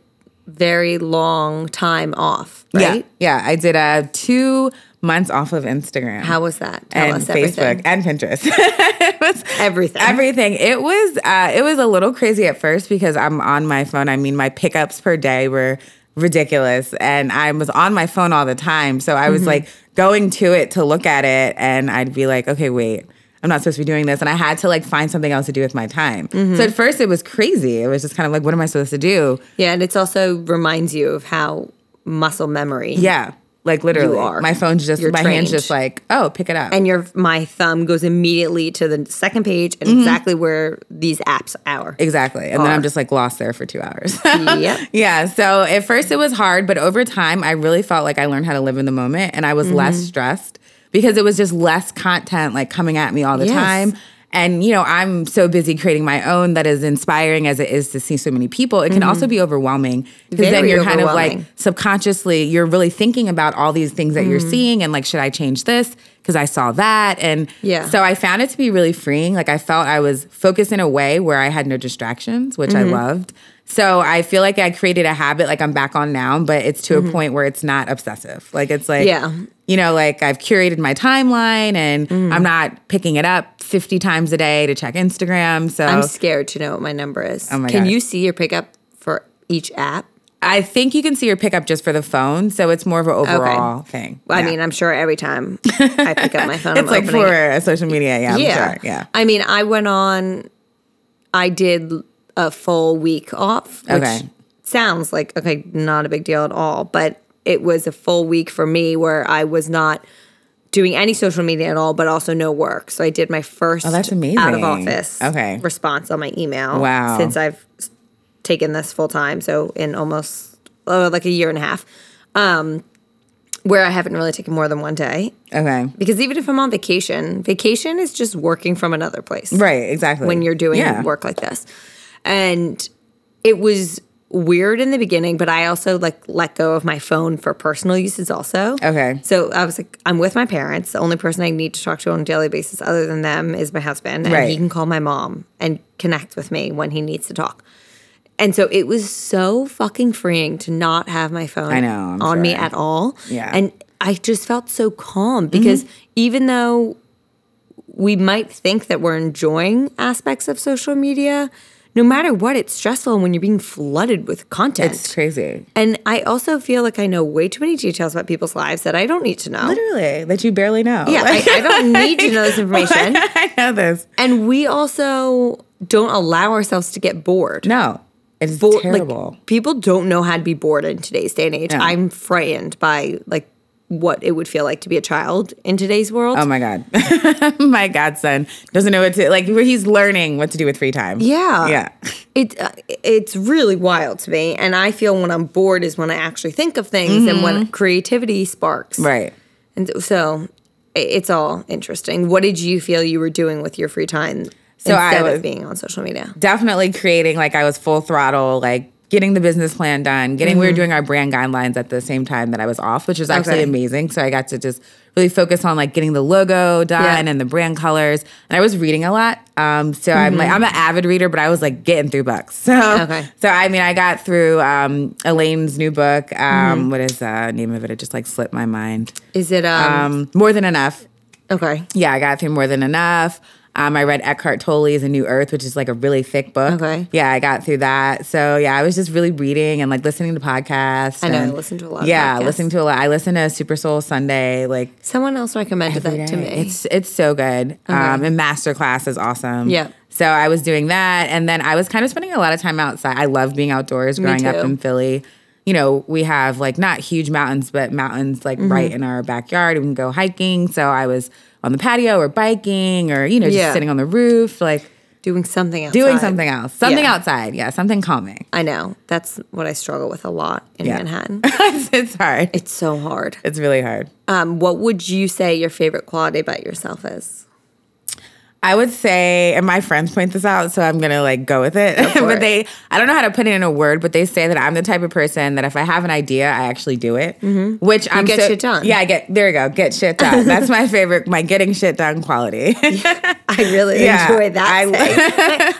[0.47, 3.05] very long time off, right?
[3.19, 3.37] Yeah.
[3.39, 3.47] Yeah.
[3.47, 6.21] I did uh two months off of Instagram.
[6.21, 6.89] How was that?
[6.89, 7.81] Tell and us Facebook everything.
[7.85, 8.41] and Pinterest.
[8.47, 10.01] it was Everything.
[10.01, 10.53] Everything.
[10.53, 14.07] It was uh, it was a little crazy at first because I'm on my phone.
[14.09, 15.77] I mean, my pickups per day were
[16.15, 18.99] ridiculous, and I was on my phone all the time.
[18.99, 19.47] So I was Mm-hmm.
[19.47, 23.05] like going to it to look at it, and I'd be like, okay, wait.
[23.43, 24.21] I'm not supposed to be doing this.
[24.21, 26.29] And I had to like find something else to do with my time.
[26.29, 26.55] Mm-hmm.
[26.55, 27.81] So at first it was crazy.
[27.83, 29.39] It was just kind of like, what am I supposed to do?
[29.57, 31.69] Yeah, and it's also reminds you of how
[32.05, 32.95] muscle memory.
[32.95, 33.33] Yeah.
[33.65, 34.17] Like literally.
[34.17, 34.41] are.
[34.41, 35.35] My phone's just You're my trained.
[35.35, 36.73] hand's just like, oh, pick it up.
[36.73, 41.55] And your my thumb goes immediately to the second page and exactly where these apps
[41.65, 41.95] are.
[41.97, 42.49] Exactly.
[42.49, 42.69] And then.
[42.71, 44.19] I'm just like lost there for two hours.
[44.25, 44.89] Yep.
[44.91, 45.25] yeah.
[45.27, 48.45] So at first it was hard, but over time I really felt like I learned
[48.45, 50.03] how to live in the moment and I was less Mm-hmm.
[50.07, 50.59] stressed
[50.93, 53.55] because it was just less content like coming at me all the Yes.
[53.55, 53.97] time.
[54.35, 57.89] And you know, I'm so busy creating my own that is inspiring as it is
[57.89, 58.81] to see so many people.
[58.81, 60.69] It can also be overwhelming because then Mm-hmm.
[60.69, 64.49] You're kind of like subconsciously you're really thinking about all these things that you're Mm-hmm.
[64.49, 67.87] seeing and like should I change this because I saw that and Yeah.
[67.89, 69.33] so I found it to be really freeing.
[69.35, 72.71] Like I felt I was focused in a way where I had no distractions, which
[72.71, 72.93] Mm-hmm.
[72.93, 73.33] I loved.
[73.65, 76.81] So I feel like I created a habit like I'm back on now, but it's
[76.83, 78.49] to a point where it's not obsessive.
[78.53, 79.39] Like it's like Mm-hmm.
[79.41, 79.45] Yeah.
[79.67, 82.33] You know, like I've curated my timeline and Mm.
[82.33, 85.71] I'm not picking it up 50 times a day to check Instagram.
[85.71, 87.47] So I'm scared to know what my number is.
[87.51, 87.91] Oh my Can God.
[87.91, 90.05] you see your pickup for each app?
[90.41, 92.49] I think you can see your pickup just for the phone.
[92.49, 94.19] So it's more of an overall thing.
[94.27, 94.45] Well, Yeah.
[94.45, 97.25] I mean, I'm sure every time I pick up my phone, it's I'm like for
[97.33, 97.63] it.
[97.63, 98.19] social media.
[98.19, 98.33] Yeah.
[98.35, 98.77] I'm yeah, sure.
[98.83, 99.05] Yeah.
[99.13, 100.49] I mean, I went on.
[101.33, 101.93] I did
[102.35, 104.29] a full week off, which Okay.
[104.63, 108.49] sounds like okay, not a big deal at all, but it was a full week
[108.49, 110.03] for me where I was not
[110.71, 112.89] doing any social media at all, but also no work.
[112.89, 115.59] So I did my first Oh, that's out of office Okay.
[115.61, 116.79] response on my email.
[116.81, 117.17] Wow.
[117.17, 117.63] Since I've
[118.41, 121.85] taken this full time, so in almost uh, like a year and a half,
[122.35, 122.83] um,
[123.63, 125.31] where I haven't really taken more than one day.
[125.53, 125.85] Okay.
[125.97, 129.89] Because even if I'm on vacation, vacation is just working from another place Right.
[129.91, 130.27] Exactly.
[130.27, 131.01] when you're doing Yeah.
[131.03, 131.65] work like this.
[132.25, 132.87] And
[133.43, 134.01] it was
[134.33, 137.97] weird in the beginning, but I also like let go of my phone for personal
[137.97, 138.73] uses also.
[138.81, 139.19] Okay.
[139.23, 140.91] So I was like, I'm with my parents.
[140.91, 143.53] The only person I need to talk to on a daily basis other than them
[143.53, 144.25] is my husband.
[144.25, 144.49] And Right.
[144.49, 147.63] he can call my mom and connect with me when he needs to talk.
[148.39, 152.21] And so it was so fucking freeing to not have my phone I know, I'm
[152.21, 153.15] on me at all.
[153.29, 153.51] Yeah.
[153.53, 155.93] And I just felt so calm because mm-hmm.
[156.15, 156.97] even though
[157.87, 161.51] we might think that we're enjoying aspects of social media,
[161.95, 164.91] no matter what, it's stressful when you're being flooded with content.
[164.93, 165.65] It's crazy.
[165.75, 168.95] and I also feel like I know way too many details about people's lives that
[168.95, 169.67] I don't need to know.
[169.67, 171.05] Literally, that you barely know.
[171.07, 173.15] Yeah, I, I don't need to know this information.
[173.17, 174.07] I know this.
[174.17, 177.67] And we also don't allow ourselves to get bored.
[177.67, 178.01] No,
[178.41, 179.31] it's Bo- terrible.
[179.31, 181.71] Like people don't know how to be bored in today's day and age.
[181.73, 181.79] No.
[181.79, 183.47] I'm frightened by like
[183.99, 186.37] what it would feel like to be a child in today's world.
[186.39, 186.85] oh my god,
[187.59, 189.47] my godson doesn't know what to like.
[189.47, 191.19] Where he's learning what to do with free time.
[191.21, 191.89] yeah, yeah,
[192.35, 192.71] It uh,
[193.03, 196.51] it's really wild to me, and I feel when I'm bored is when I actually
[196.51, 198.97] think of things and when creativity sparks.
[198.97, 199.07] Mm-hmm.
[199.07, 199.33] right.
[199.75, 200.47] And so
[200.95, 202.29] it's all interesting.
[202.29, 204.45] What did you feel you were doing with your free time
[204.77, 206.31] So I was- of being on social media?
[206.37, 210.65] Definitely creating like I was full throttle, like getting the business plan done, getting we
[210.65, 213.29] were doing our brand guidelines at the same time that I was off, which was
[213.29, 213.63] actually Okay.
[213.63, 214.09] amazing.
[214.09, 214.81] So I got to just
[215.15, 217.29] really focus on like getting the logo done Yeah.
[217.31, 218.25] and the brand colors.
[218.49, 219.37] And I was reading a lot.
[219.55, 222.55] Um, so I'm like I'm an avid reader, but I was like getting through books.
[222.73, 222.73] So
[223.03, 223.27] Okay.
[223.39, 226.25] so I mean I got through um Elaine's new book.
[226.39, 227.91] Um what is the name of it?
[227.91, 229.13] It just like slipped my mind.
[229.35, 231.05] Is it um, Um More Than Enough.
[231.51, 231.85] okay?
[231.93, 233.39] Yeah, I got through more than enough.
[233.75, 236.73] Um, I read Eckhart Tolle's A New Earth, which is like a really thick book.
[236.79, 237.07] Okay.
[237.11, 238.25] Yeah, I got through that.
[238.27, 241.23] So yeah, I was just really reading and like listening to podcasts.
[241.23, 242.45] I know, I listen to a lot Yeah, podcasts.
[242.45, 242.99] listening to a lot.
[242.99, 246.43] I listen to Super Soul Sunday like Someone else recommended that to me.
[246.45, 247.79] It's it's so good.
[247.87, 249.69] Um, and Masterclass is awesome.
[249.69, 249.89] Yeah.
[250.09, 252.61] So I was doing that, and then I was kind of spending a lot of
[252.61, 253.17] time outside.
[253.17, 254.19] I love being outdoors.
[254.19, 255.23] Growing up in Philly,
[255.65, 258.71] you know, we have like not huge mountains, but mountains like Mm-hmm.
[258.71, 259.77] right in our backyard.
[259.79, 260.67] We can go hiking.
[260.67, 261.31] So I was
[261.63, 263.73] on the patio or biking, or you know, just Yeah.
[263.73, 264.89] sitting on the roof, like
[265.21, 265.93] doing something else.
[265.93, 267.13] doing something else, something Yeah.
[267.13, 267.55] outside.
[267.55, 268.45] Yeah, something calming.
[268.51, 268.95] I know.
[269.07, 270.97] That's what I struggle with a lot in Yeah.
[270.97, 271.39] Manhattan.
[271.45, 272.49] it's, it's hard.
[272.53, 273.37] It's so hard.
[273.45, 274.09] It's really hard.
[274.27, 277.45] Um, what would you say your favorite quality about yourself is?
[278.63, 281.75] I would say, and my friends point this out, so I'm gonna like go with
[281.75, 281.97] it.
[282.13, 284.25] for but they, I don't know how to put it in a word, but they
[284.25, 286.95] say that I'm the type of person that if I have an idea, I actually
[286.95, 287.37] do it.
[287.81, 288.85] Which I'm get so- shit done.
[288.85, 289.47] Yeah, I get there.
[289.47, 290.45] You go, get shit done.
[290.47, 291.27] That's my favorite.
[291.27, 292.75] My getting shit done quality.
[292.83, 294.65] I really Yeah, enjoy that.
[294.65, 294.83] I-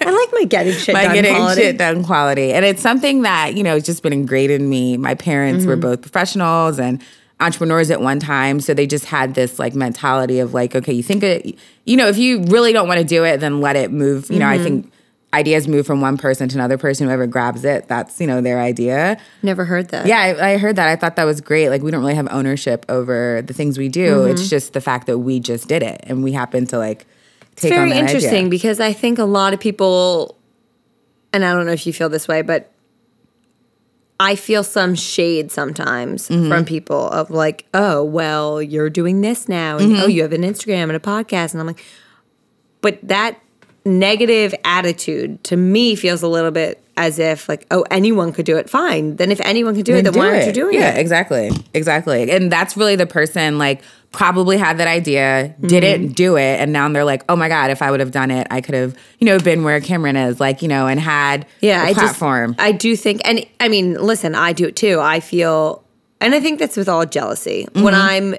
[0.04, 1.62] I, I like my getting shit my done getting quality.
[1.62, 2.52] shit done quality.
[2.54, 4.98] And it's something that, you know, it's just been ingrained in me.
[4.98, 5.70] My parents Mm-hmm.
[5.70, 7.02] were both professionals and
[7.44, 8.60] entrepreneurs at one time.
[8.60, 12.08] So they just had this like mentality of like, okay, you think it, you know,
[12.08, 14.32] if you really don't want to do it, then let it move.
[14.32, 14.62] You know, Mm-hmm.
[14.62, 14.92] I think
[15.34, 17.08] ideas move from one person to another person.
[17.08, 19.18] Whoever grabs it, that's, you know, their idea.
[19.42, 20.06] Never heard that.
[20.06, 20.88] Yeah, I, I heard that.
[20.88, 21.70] I thought that was great.
[21.70, 24.18] Like, we don't really have ownership over the things we do.
[24.18, 24.32] Mm-hmm.
[24.32, 27.08] It's just the fact that we just did it and we happen to like
[27.56, 28.16] take It's on very that idea.
[28.16, 30.38] interesting because I think a lot of people,
[31.34, 32.72] and I don't know if you feel this way, but
[34.20, 36.48] I feel some shade sometimes Mm-hmm.
[36.50, 40.02] from people of like, oh, well, you're doing this now, and Mm-hmm.
[40.04, 41.84] oh, you have an Instagram and a podcast, and I'm like,
[42.82, 43.40] but that
[43.86, 48.58] negative attitude to me feels a little bit as if like, oh, anyone could do
[48.58, 48.70] it.
[48.70, 50.54] Fine, then if anyone could do it, then do why aren't you it.
[50.56, 51.00] doing yeah, it?
[51.00, 51.50] exactly.
[51.74, 52.30] Exactly.
[52.32, 55.68] And that's really the person like probably had that idea, Mm-hmm.
[55.68, 58.30] didn't do it, and now they're like, oh my God, if I would have done
[58.30, 61.48] it, I could have, you know, been where Cameron is, like, you know, and had
[61.62, 62.52] yeah, a I platform.
[62.54, 65.00] just I do think, and I mean, listen, I do it too.
[65.00, 65.84] I feel,
[66.22, 67.66] and I think that's with all jealousy.
[67.66, 67.82] Mm-hmm.
[67.84, 68.36] When I'm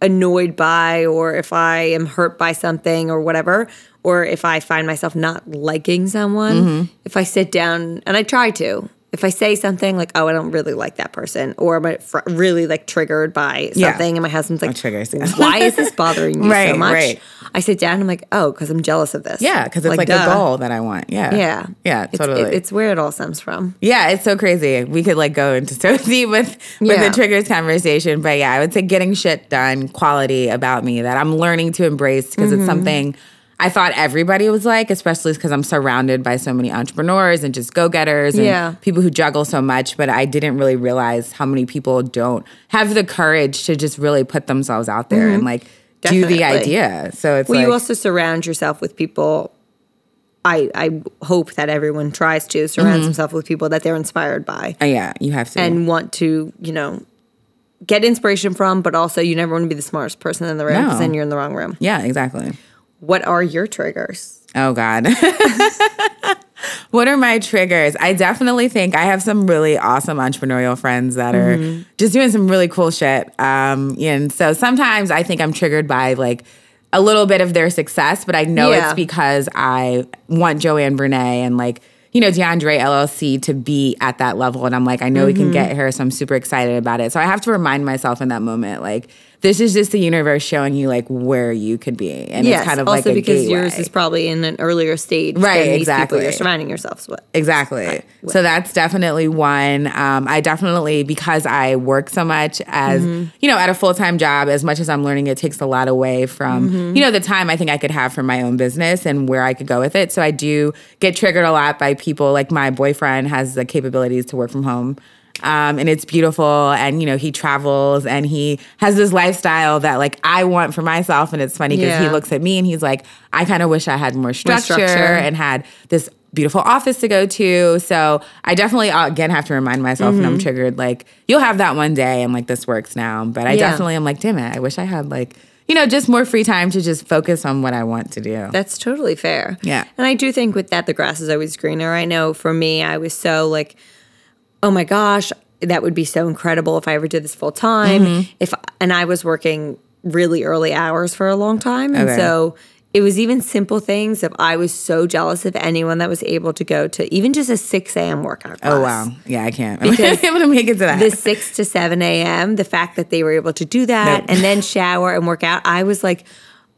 [0.00, 3.68] annoyed by, or if I am hurt by something, or whatever,
[4.08, 6.82] or if I find myself not liking someone, Mm-hmm.
[7.04, 8.88] if I sit down and I try to.
[9.10, 12.18] If I say something like, "Oh, I don't really like that person," or I'm fr-
[12.26, 13.88] really like triggered by Yeah.
[13.88, 15.26] something, and my husband's like, triggers, yeah.
[15.42, 17.18] "Why is this bothering you Right, so much?" right.
[17.54, 19.96] I sit down, and I'm like, "Oh, because I'm jealous of this." yeah, because it's
[19.96, 20.24] like, duh.
[20.30, 21.06] a goal that I want.
[21.08, 21.34] Yeah.
[21.34, 22.42] Yeah, Yeah, It's- totally.
[22.42, 23.74] it- it's where it all stems from.
[23.80, 24.84] Yeah, it's so crazy.
[24.84, 27.08] We could like go into so deep with with Yeah.
[27.08, 31.16] the triggers conversation, but yeah, I would say getting shit done, quality about me that
[31.16, 32.60] I'm learning to embrace because Mm-hmm.
[32.60, 33.14] it's something
[33.60, 37.74] I thought everybody was like, especially because I'm surrounded by so many entrepreneurs and just
[37.74, 38.74] go getters and Yeah.
[38.82, 39.96] people who juggle so much.
[39.96, 44.22] But I didn't really realize how many people don't have the courage to just really
[44.22, 45.64] put themselves out there and like
[46.02, 46.56] do the Mm-hmm.
[46.56, 47.10] Idea.
[47.14, 49.52] So it's Well, like, you also surround yourself with people.
[50.44, 54.76] I I hope that everyone tries to surround themselves with people that they're inspired by
[54.80, 55.60] uh, yeah, you have to.
[55.60, 57.02] and want to, you know,
[57.84, 58.82] get inspiration from.
[58.82, 60.98] But also, you never want to be the smartest person in the room because No.
[61.00, 61.76] then you're in the wrong room.
[61.80, 62.52] yeah, exactly.
[63.00, 64.40] What are your triggers?
[64.54, 65.06] Oh God.
[66.90, 67.96] what are my triggers?
[68.00, 71.82] I definitely think I have some really awesome entrepreneurial friends that are Mm-hmm.
[71.98, 73.28] just doing some really cool shit.
[73.40, 76.44] Um, and so sometimes I think I'm triggered by like
[76.92, 78.86] a little bit of their success, but I know Yeah.
[78.86, 81.80] it's because I want Joanne Vernay and like
[82.12, 84.64] you know, Dyandra LLC to be at that level.
[84.64, 85.42] And I'm like, I know we Mm-hmm.
[85.42, 85.92] can get her.
[85.92, 87.12] So I'm super excited about it.
[87.12, 89.08] So I have to remind myself in that moment, like,
[89.40, 92.10] this is just the universe showing you like where you could be.
[92.28, 93.52] And yes, it's kind of also like a also because gateway.
[93.60, 96.22] yours is probably in an earlier stage Right, exactly.
[96.22, 97.20] you're surrounding yourselves with.
[97.34, 98.02] Exactly.
[98.26, 99.86] So that's definitely one.
[99.88, 103.28] Um, I definitely, because I work so much as, Mm-hmm.
[103.40, 105.66] you know, at a full time job, as much as I'm learning, it takes a
[105.66, 106.96] lot away from, Mm-hmm.
[106.96, 109.44] you know, the time I think I could have for my own business and where
[109.44, 110.10] I could go with it.
[110.10, 112.32] So I do get triggered a lot by people.
[112.32, 114.96] Like my boyfriend has the capabilities to work from home.
[115.42, 119.96] Um, and it's beautiful and you know he travels and he has this lifestyle that
[119.96, 122.82] like i want for myself and it's funny because he looks at me and he's
[122.82, 124.84] like i kind of wish i had more structure, structure.
[124.86, 127.78] and had this beautiful office to go to.
[127.78, 131.56] So I definitely uh, again have to remind myself when I'm triggered, like you'll have
[131.58, 133.24] that one day, and like this works now.
[133.24, 133.70] But I Yeah.
[133.70, 135.34] definitely am like, damn it, I wish I had like
[135.68, 138.48] you know just more free time to just focus on what I want to do.
[138.52, 139.56] That's totally fair.
[139.62, 139.84] Yeah.
[139.96, 141.92] And I do think with that, the grass is always greener.
[141.94, 143.76] I know for me, I was so like,
[144.62, 148.02] oh my gosh, that would be so incredible if I ever did this full time.
[148.04, 148.30] Mm-hmm.
[148.40, 152.16] If and I was working really early hours for a long time, and Okay.
[152.16, 152.54] so
[152.94, 154.22] it was even simple things.
[154.22, 157.50] If I was so jealous of anyone that was able to go to even just
[157.50, 158.22] a six a.m.
[158.22, 158.72] workout class.
[158.72, 159.80] oh wow, yeah, I can't.
[159.90, 160.98] Because I'm able to make it to that.
[161.00, 164.30] the 6 to 7 a.m., the fact that they were able to do that Nope.
[164.30, 166.24] and then shower and work out, I was like,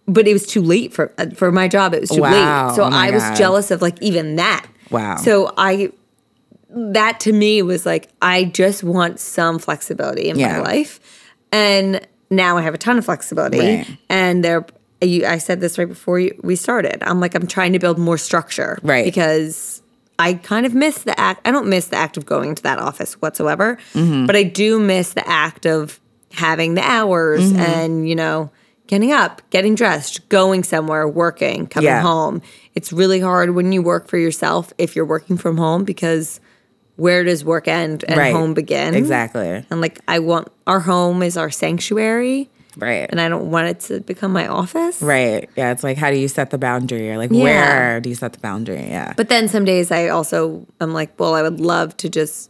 [0.06, 1.94] but it was too late for uh, for my job.
[1.94, 2.66] It was too Wow.
[2.68, 2.74] late.
[2.76, 3.36] So Oh I was God.
[3.36, 4.66] jealous of like even that.
[4.90, 5.16] Wow.
[5.16, 5.92] So I
[6.72, 10.58] that to me was like I just want some flexibility in Yeah.
[10.58, 11.00] my life.
[11.52, 13.86] And now I have a ton of flexibility Right.
[14.08, 14.64] and there
[15.02, 17.02] you, I said this right before you, we started.
[17.02, 19.04] I'm like I'm trying to build more structure Right.
[19.04, 19.82] because
[20.18, 21.40] I kind of miss the act.
[21.48, 24.26] I don't miss the act of going to that office whatsoever, Mm-hmm.
[24.26, 25.98] but I do miss the act of
[26.32, 27.60] having the hours Mm-hmm.
[27.60, 28.50] and, you know,
[28.86, 32.02] getting up, getting dressed, going somewhere, working, coming Yeah.
[32.02, 32.42] home.
[32.74, 36.38] It's really hard when you work for yourself if you're working from home because
[37.00, 38.32] where does work end and Right.
[38.32, 38.94] home begin?
[38.94, 39.64] exactly.
[39.70, 42.48] And like I want our home is our sanctuary.
[42.76, 43.06] Right.
[43.10, 45.02] And I don't want it to become my office.
[45.02, 45.50] Right.
[45.56, 45.72] Yeah.
[45.72, 47.10] It's like, how do you set the boundary?
[47.10, 47.42] Or like, Yeah.
[47.42, 48.86] where do you set the boundary?
[48.88, 49.12] Yeah.
[49.16, 52.48] But then some days I also I'm like, well, I would love to just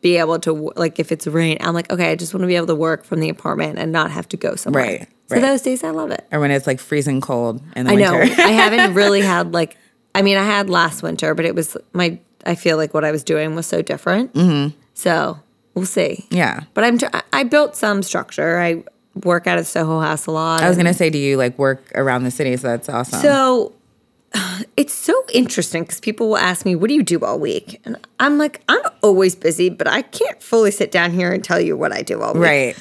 [0.00, 2.56] be able to like if it's rain, I'm like, okay, I just want to be
[2.56, 4.84] able to work from the apartment and not have to go somewhere.
[4.84, 5.40] Right, So right.
[5.42, 6.26] those days I love it.
[6.32, 8.14] or when it's like freezing cold in the I know.
[8.20, 9.76] I haven't really had like
[10.16, 13.10] I mean, I had last winter, but it was my I feel like what I
[13.10, 14.32] was doing was so different.
[14.34, 14.76] Mm-hmm.
[14.94, 15.38] So
[15.74, 16.26] we'll see.
[16.30, 16.64] yeah.
[16.74, 18.58] But I'm tr- I- built some structure.
[18.58, 18.84] I
[19.22, 20.62] work out of Soho House a lot.
[20.62, 22.56] I was gonna say, do you like work around the city?
[22.56, 23.20] So that's awesome.
[23.20, 23.72] So
[24.76, 27.80] it's so interesting because people will ask me, What do you do all week?
[27.84, 31.60] And I'm like, I'm always busy, but I can't fully sit down here and tell
[31.60, 32.42] you what I do all week.
[32.42, 32.78] right.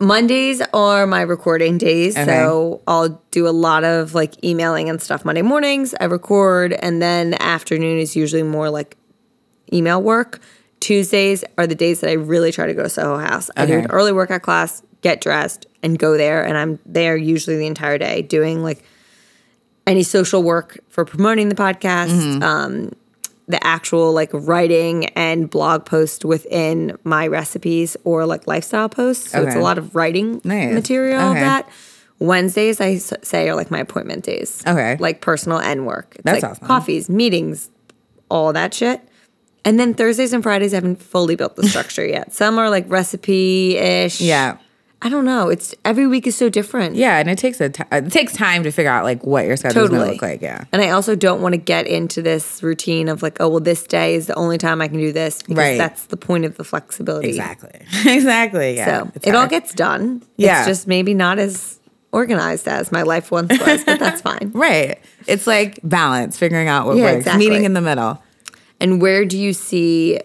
[0.00, 2.16] Mondays are my recording days.
[2.16, 2.24] Okay.
[2.26, 5.94] So I'll do a lot of like emailing and stuff Monday mornings.
[6.00, 8.96] I record, and then afternoon is usually more like
[9.72, 10.40] email work.
[10.80, 13.50] Tuesdays are the days that I really try to go to Soho House.
[13.56, 16.44] I do an early workout class, get dressed, and go there.
[16.44, 18.82] And I'm there usually the entire day doing like
[19.86, 22.42] any social work for promoting the podcast, Mm-hmm.
[22.42, 22.92] um,
[23.46, 29.30] the actual like writing and blog post within my recipes or like lifestyle posts.
[29.32, 30.72] So it's a lot of writing Nice.
[30.72, 31.40] material Okay.
[31.40, 31.68] that.
[32.20, 34.62] Wednesdays, I say, are like my appointment days.
[34.66, 34.96] Okay.
[34.98, 36.12] Like personal and work.
[36.14, 36.66] It's That's like awesome.
[36.66, 37.68] coffees, meetings,
[38.30, 39.00] all that shit.
[39.66, 42.32] And then Thursdays and Fridays, I haven't fully built the structure yet.
[42.32, 44.20] Some are like recipe ish.
[44.20, 44.56] Yeah.
[45.04, 45.50] I don't know.
[45.50, 46.96] It's every week is so different.
[46.96, 49.56] Yeah, and it takes a ti- it takes time to figure out like what your
[49.58, 49.98] schedule's Totally.
[50.00, 50.40] gonna look like.
[50.40, 50.64] Yeah.
[50.72, 53.82] And I also don't want to get into this routine of like, oh, well, this
[53.84, 55.76] day is the only time I can do this because Right.
[55.78, 57.28] that's the point of the flexibility.
[57.28, 57.82] Exactly.
[58.06, 58.76] exactly.
[58.76, 58.86] Yeah.
[59.02, 60.22] So It's it all gets done.
[60.38, 60.60] Yeah.
[60.60, 61.78] It's just maybe not as
[62.10, 64.52] organized as my life once was, but that's fine.
[64.54, 64.98] right.
[65.26, 67.46] It's like balance, figuring out what Yeah, works, exactly.
[67.48, 68.22] meeting in the middle.
[68.80, 70.20] And where do you see?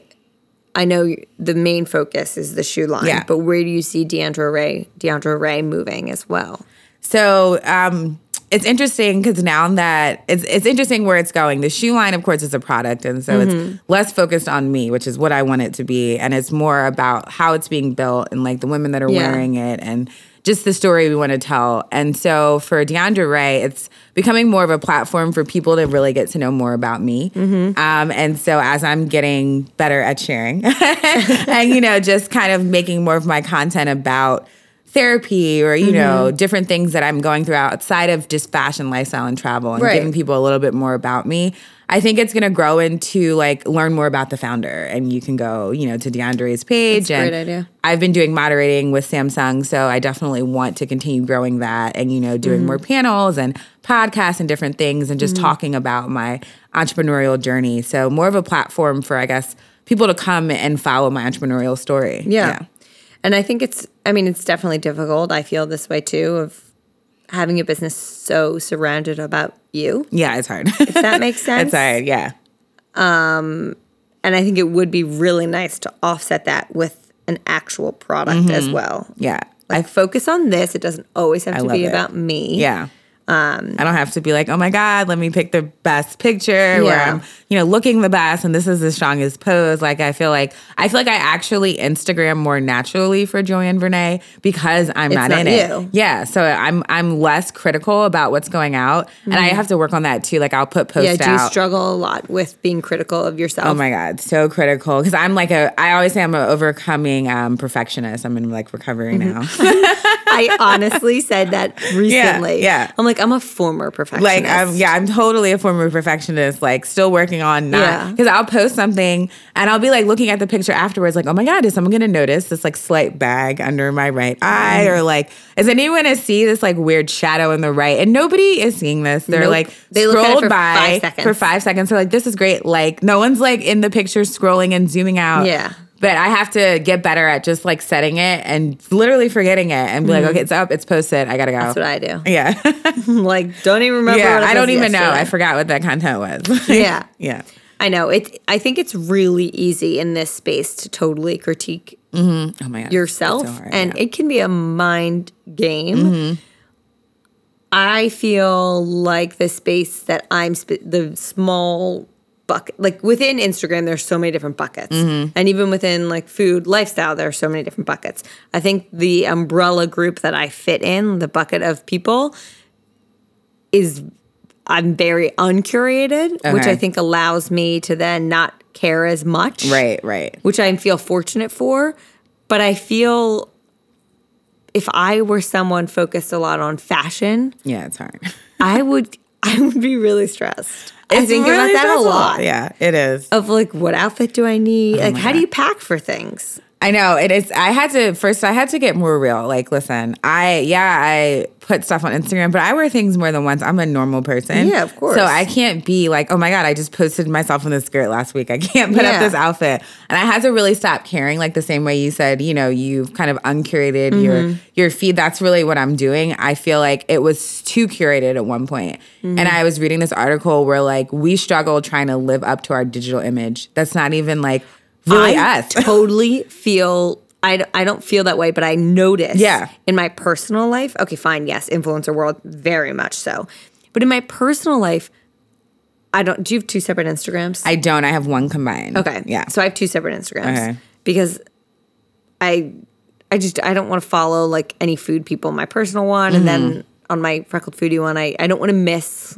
[0.75, 3.23] I know the main focus is the shoe line, Yeah.
[3.27, 6.61] but where do you see Dyandra Raye, Dyandra Raye moving as well?
[7.01, 8.19] So um,
[8.51, 11.61] it's interesting because now that it's it's interesting where it's going.
[11.61, 13.71] The shoe line, of course, is a product, and so Mm-hmm.
[13.73, 16.51] it's less focused on me, which is what I want it to be, and it's
[16.51, 19.31] more about how it's being built and like the women that are Yeah.
[19.31, 20.09] wearing it and
[20.49, 21.87] just the story we want to tell.
[21.91, 26.11] And so for Dyandra Raye, it's becoming more of a platform for people to really
[26.11, 27.29] get to know more about me.
[27.29, 27.77] Mm-hmm.
[27.79, 30.65] Um, and so as I'm getting better at sharing,
[31.47, 34.47] and you know, just kind of making more of my content about
[34.87, 35.93] therapy or you Mm-hmm.
[35.93, 39.83] know different things that i'm going through outside of just fashion lifestyle and travel and
[39.83, 39.93] Right.
[39.93, 41.53] giving people a little bit more about me
[41.89, 45.19] i think it's going to grow into like learn more about the founder and you
[45.19, 47.69] can go you know to dyandra's page That's and great idea.
[47.83, 52.11] i've been doing moderating with samsung so i definitely want to continue growing that and
[52.13, 52.67] you know doing Mm-hmm.
[52.67, 56.39] more panels and podcasts and different things and just talking about my
[56.75, 61.09] entrepreneurial journey so more of a platform for i guess people to come and follow
[61.09, 62.59] my entrepreneurial story Yeah.
[63.21, 65.29] And I think it's, I mean, it's definitely difficult.
[65.29, 66.68] I feel this way too of
[67.29, 70.05] having a business so surrounded about you.
[70.11, 71.67] yeah it's hard If that makes sense.
[71.73, 72.31] it's hard yeah
[72.95, 73.75] Um,
[74.23, 78.49] And I think it would be really nice to offset that with an actual product
[78.49, 79.07] as well.
[79.17, 79.39] yeah
[79.69, 80.73] Like focus on this.
[80.75, 81.89] It doesn't always have to be it.
[81.89, 82.55] about me.
[82.59, 82.87] Yeah.
[83.29, 86.19] Um, I don't have to be like, oh my God, let me pick the best
[86.19, 89.81] picture where I'm, you know, looking the best and this is the strongest pose.
[89.81, 94.21] Like I feel like I feel like I actually Instagram more naturally for Joanne Vernay
[94.41, 95.81] because I'm not, not in you.
[95.81, 95.89] it.
[95.93, 96.23] Yeah.
[96.23, 99.09] So I'm I'm less critical about what's going out.
[99.25, 100.39] And I have to work on that too.
[100.39, 101.21] Like I'll put posts Mm-hmm.
[101.21, 101.51] Yeah, do you out.
[101.51, 103.67] struggle a lot with being critical of yourself?
[103.67, 104.99] Oh my God, so critical.
[104.99, 108.25] Because I'm like a, I always say I'm an overcoming um, perfectionist.
[108.25, 109.41] I'm in like recovery now.
[109.61, 112.61] I honestly said that recently.
[112.63, 112.91] yeah.
[112.97, 114.23] I'm like, I'm a former perfectionist.
[114.23, 118.11] like I'm yeah, I'm totally a former perfectionist, like still working on not Yeah.
[118.11, 121.33] because I'll post something and I'll be like looking at the picture afterwards, like, oh
[121.33, 124.85] my God, is someone gonna notice this like slight bag under my right eye?
[124.87, 124.97] Mm.
[124.97, 127.99] Or like, is anyone gonna see this like weird shadow in the right?
[127.99, 129.25] And nobody is seeing this.
[129.25, 129.51] They're Nope.
[129.51, 131.23] like They look at it scrolled for by five seconds.
[131.23, 131.89] for five seconds.
[131.89, 132.65] They're like, this is great.
[132.65, 135.45] Like no one's like in the picture scrolling and zooming out.
[135.45, 135.73] Yeah.
[135.99, 139.73] But I have to get better at just like setting it and literally forgetting it
[139.73, 141.57] and be like, okay, it's up, it's posted, I gotta go.
[141.57, 141.65] Mm-hmm.
[141.73, 143.01] That's what I do.
[143.05, 143.21] yeah.
[143.21, 144.19] like, don't even remember.
[144.19, 144.39] yeah.
[144.39, 145.11] what I don't even know.
[145.11, 146.69] I forgot what that content was.
[146.69, 147.05] Yeah.
[147.17, 147.41] yeah.
[147.81, 148.09] I know.
[148.09, 148.41] It.
[148.47, 152.91] I think it's really easy in this space to totally critique Oh my God.
[152.93, 153.93] yourself, so hard, and yeah.
[153.93, 153.97] Mm-hmm.
[154.01, 156.37] it can be a mind game.
[157.71, 162.08] I feel like the space that I'm sp- the small
[162.49, 165.31] bucket, like within Instagram, there's so many different buckets, Mm-hmm.
[165.35, 168.23] and even within like food lifestyle, there are so many different buckets.
[168.53, 172.35] I think the umbrella group that I fit in, the bucket of people,
[173.71, 174.03] is
[174.67, 179.99] I'm very uncurated, which I think allows me to then not care as much Right,
[180.03, 180.37] right.
[180.43, 181.95] which I feel fortunate for.
[182.47, 183.49] But I feel
[184.73, 188.19] if I were someone focused a lot on fashion, Yeah, it's hard.
[188.59, 190.93] I would I would be really stressed.
[191.11, 192.43] I think really about that a lot.
[192.43, 193.27] Yeah, it is.
[193.29, 194.95] Of like what outfit do I need?
[194.95, 196.59] Oh like Oh my how do you pack for things?
[196.81, 197.51] I know it is.
[197.51, 198.41] I had to first.
[198.43, 199.45] I had to get more real.
[199.45, 203.43] Like, listen, I yeah, I put stuff on Instagram, but I wear things more than
[203.43, 203.61] once.
[203.61, 204.65] I'm a normal person.
[204.69, 205.15] Yeah, of course.
[205.17, 208.09] So I can't be like, oh my god, I just posted myself in this skirt
[208.09, 208.49] last week.
[208.49, 209.11] I can't put Yeah.
[209.11, 211.37] up this outfit, and I had to really stop caring.
[211.37, 214.23] Like the same way you said, you know, you've kind of uncurated Mm-hmm.
[214.23, 215.17] your your feed.
[215.17, 216.31] That's really what I'm doing.
[216.35, 219.01] I feel like it was too curated at one point.
[219.21, 219.37] Mm-hmm.
[219.37, 222.73] and I was reading this article where like we struggle trying to live up to
[222.73, 223.69] our digital image.
[223.73, 224.63] That's not even like
[225.09, 225.69] really I us.
[225.73, 229.69] totally feel I, I don't feel that way, but I notice Yeah.
[229.87, 230.95] in my personal life.
[230.99, 233.47] Okay, fine, yes, influencer world, very much so.
[233.93, 235.09] But in my personal life,
[236.13, 236.43] I don't.
[236.43, 237.61] Do you have two separate Instagrams?
[237.65, 238.03] I don't.
[238.03, 238.97] I have one combined.
[238.97, 239.47] okay, Yeah.
[239.47, 240.77] So I have two separate Instagrams Okay.
[241.03, 241.39] because
[242.41, 242.73] I
[243.31, 246.47] I just I don't want to follow like any food people my personal one, and
[246.47, 246.73] Mm-hmm.
[246.73, 249.37] then on my freckled foodie one, I I don't want to miss.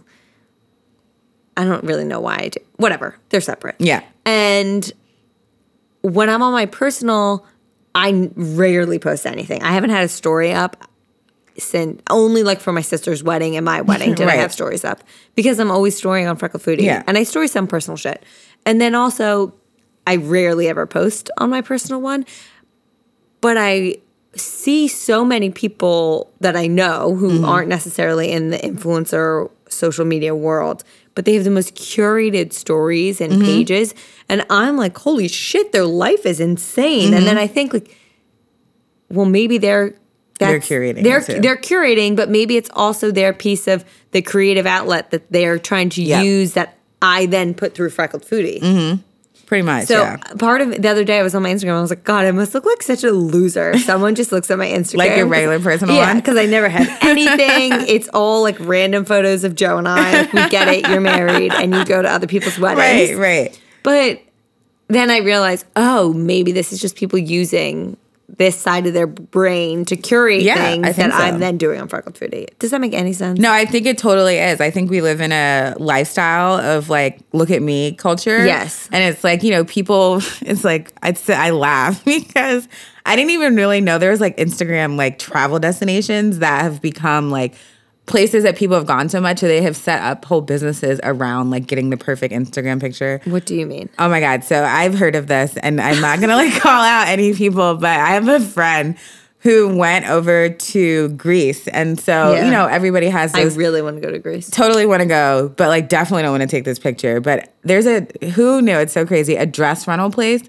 [1.58, 2.60] I don't really know why I do.
[2.78, 3.76] Whatever, they're separate.
[3.80, 4.02] Yeah.
[4.26, 4.92] And
[6.02, 7.46] when I'm on my personal,
[7.94, 9.62] I rarely post anything.
[9.64, 10.78] I haven't had a story up
[11.58, 15.04] since only like for my sister's wedding and my wedding did I have stories up
[15.36, 16.84] because I'm always storing on Freckled Foodie.
[16.84, 17.04] Yeah.
[17.08, 18.24] And I story some personal shit.
[18.66, 19.54] And then also,
[20.08, 22.26] I rarely ever post on my personal one,
[23.42, 23.98] but I
[24.34, 27.46] see so many people that I know who Mm-hmm.
[27.46, 30.84] aren't necessarily in the influencer social media world,
[31.22, 33.44] but they have the most curated stories and Mm-hmm.
[33.46, 33.94] pages.
[34.28, 37.14] And I'm like, holy shit, their life is insane.
[37.14, 37.44] And then Mm-hmm.
[37.44, 37.96] I think like,
[39.10, 39.94] well, maybe they're
[40.40, 41.40] They're curating They're too.
[41.40, 45.90] they're curating, but maybe it's also their piece of the creative outlet that they're trying
[45.90, 46.24] to Yeah.
[46.24, 49.00] use that I then put through Freckled Foodie.
[49.52, 49.88] Pretty much.
[49.88, 50.16] So yeah.
[50.30, 51.74] Uh, part of the other day, I was on my Instagram.
[51.74, 53.78] I was like, God, I must look like such a loser.
[53.80, 56.88] Someone just looks at my Instagram, Like your regular personal yeah, because I never had
[57.02, 57.86] anything.
[57.94, 60.22] it's all like random photos of Joe and I.
[60.22, 60.88] Like, we get it.
[60.88, 63.14] You're married, and you go to other people's weddings.
[63.14, 63.62] Right, right.
[63.84, 64.22] But
[64.88, 67.98] then I realized, oh, maybe this is just people using
[68.38, 71.18] this side of their brain to curate Yeah, I things that so.
[71.18, 72.48] I'm then doing on Freckled Foodie.
[72.60, 73.40] Does that make any sense?
[73.40, 74.62] No, I think it totally is.
[74.62, 78.46] I think we live in a lifestyle of like, look at me culture.
[78.46, 78.88] Yes.
[78.92, 82.68] And it's like, you know, people, it's like, say I laugh because
[83.06, 87.32] I didn't even really know there was like Instagram, like travel destinations that have become
[87.32, 87.56] like
[88.08, 89.40] places that people have gone so much.
[89.40, 93.22] So they have set up whole businesses around like getting the perfect Instagram picture.
[93.26, 93.90] What do you mean?
[94.00, 94.44] Oh my God.
[94.44, 97.90] So I've heard of this and I'm not to like call out any people, but
[98.00, 98.98] I have a friend
[99.40, 101.68] who went over to Greece.
[101.70, 102.46] And so, Yeah.
[102.46, 104.50] you know, everybody has I really want to go to Greece.
[104.52, 107.20] totally want to go, but like definitely don't want to take this picture.
[107.22, 110.42] But there's a, who knew it's so crazy, a dress rental place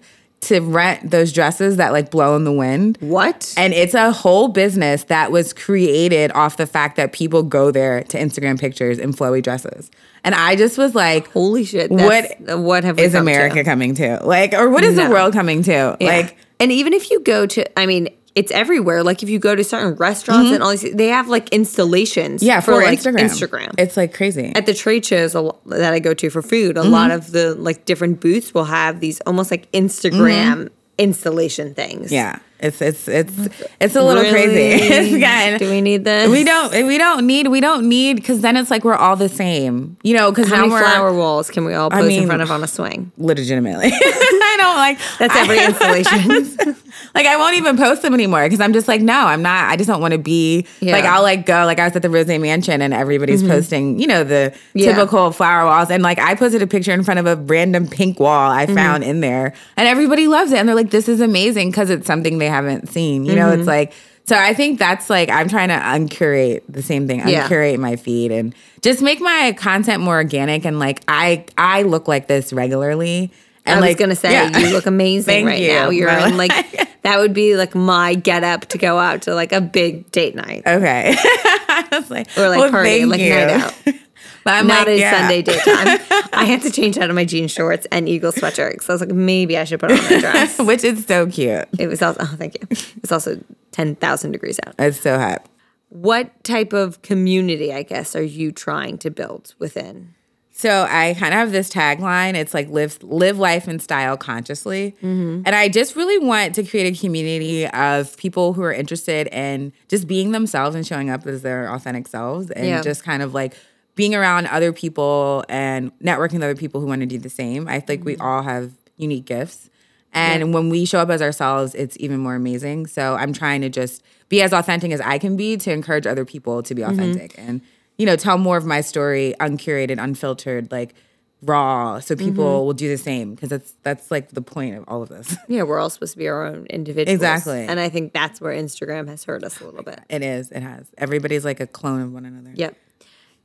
[0.43, 2.99] to rent those dresses that like blow in the wind.
[3.01, 3.53] What?
[3.57, 8.03] And it's a whole business that was created off the fact that people go there
[8.05, 9.91] to Instagram pictures in flowy dresses.
[10.25, 11.91] And I just was like, Holy shit!
[11.91, 12.27] What
[12.59, 13.65] what have is America to?
[13.65, 14.21] coming to?
[14.25, 15.05] Like, or what is No.
[15.05, 15.97] the world coming to?
[16.01, 16.07] Yeah.
[16.07, 19.03] Like, and even if you go to, I mean, it's everywhere.
[19.03, 22.41] Like if you go to certain restaurants and all these, they have like installations.
[22.41, 22.47] Mm-hmm.
[22.49, 23.19] yeah, for, like Instagram.
[23.21, 23.75] Instagram.
[23.79, 24.53] It's like crazy.
[24.55, 26.91] At the trade shows a lo- that I go to for food, a Mm-hmm.
[26.91, 32.07] lot of the like different booths will have these almost like Instagram installation things.
[32.07, 32.15] Mm-hmm.
[32.15, 32.39] yeah.
[32.61, 33.33] It's it's it's
[33.81, 34.55] it's a little crazy.
[34.55, 34.73] Really?
[35.17, 36.31] it's gotten, Do we need this?
[36.31, 39.29] we don't we don't need we don't need because then it's like we're all the
[39.29, 39.97] same.
[40.05, 42.53] You know, because How many flower walls can we all pose in mean- front of
[42.53, 43.11] on a swing?
[43.19, 43.89] legitimately.
[43.93, 46.77] I don't like That's every I- installation.
[47.15, 49.71] Like I won't even post them anymore because I'm just like, no, I'm not.
[49.71, 50.93] I just don't want to be Yeah.
[50.93, 53.53] like I'll like go like I was at the Rose Mansion and everybody's mm-hmm.
[53.53, 54.95] posting, you know, the Yeah.
[54.95, 58.19] typical flower walls and like I posted a picture in front of a random pink
[58.21, 58.75] wall I mm-hmm.
[58.75, 62.07] found in there and everybody loves it and they're like, this is amazing because it's
[62.07, 63.25] something they haven't seen.
[63.25, 63.69] You know, it's mm-hmm.
[63.69, 63.93] like.
[64.25, 67.43] So I think that's like I'm trying to uncurate the same thing, Yeah.
[67.43, 72.07] uncurate my feed and just make my content more organic and like I I look
[72.07, 73.33] like this regularly.
[73.65, 74.59] And I was like, gonna say yeah.
[74.59, 75.69] you look amazing right you.
[75.69, 75.91] now.
[75.91, 76.53] You're in like
[77.03, 80.35] that would be like my get up to go out to like a big date
[80.35, 81.15] night Okay.
[81.25, 83.31] I was like, or like well, party, like you.
[83.31, 83.75] night out.
[84.45, 85.19] But I'm Not like, a yeah.
[85.21, 86.01] Sunday daytime.
[86.33, 88.83] I had to change out of my jean shorts and eagle sweatshirt.
[88.83, 90.59] So I was like, maybe I should put on a dress.
[90.59, 91.69] Which is so cute.
[91.79, 92.67] It was also oh, thank you.
[92.71, 94.75] It's also ten thousand degrees out.
[94.79, 95.47] It's so hot.
[95.91, 100.15] What type of community, I guess, are you trying to build within?
[100.63, 102.35] So I kind of have this tagline.
[102.35, 104.93] It's like live live life and style consciously.
[105.03, 105.43] Mm-hmm.
[105.45, 109.73] And I just really want to create a community of people who are interested in
[109.89, 112.81] just being themselves and showing up as their authentic selves and Yeah.
[112.81, 113.55] just kind of like
[113.97, 117.67] being around other people and networking with other people who want to do the same.
[117.67, 119.69] I think we all have unique gifts.
[120.15, 122.87] And when we show up as ourselves, it's even more amazing.
[122.87, 126.25] So I'm trying to just be as authentic as I can be to encourage other
[126.25, 126.93] people to be Mm-hmm.
[127.01, 127.63] authentic and,
[127.99, 130.95] you know, tell more of my story uncurated, unfiltered, like
[131.43, 132.67] raw, so people Mm-hmm.
[132.67, 135.37] will do the same because that's that's like the point of all of this.
[135.49, 137.15] Yeah, we're all supposed to be our own individuals.
[137.15, 137.65] Exactly.
[137.67, 140.01] And I think that's where Instagram has hurt us a little bit.
[140.09, 140.51] It is.
[140.53, 140.87] It has.
[140.99, 142.53] Everybody's like a clone of one another.
[142.55, 142.77] Yep.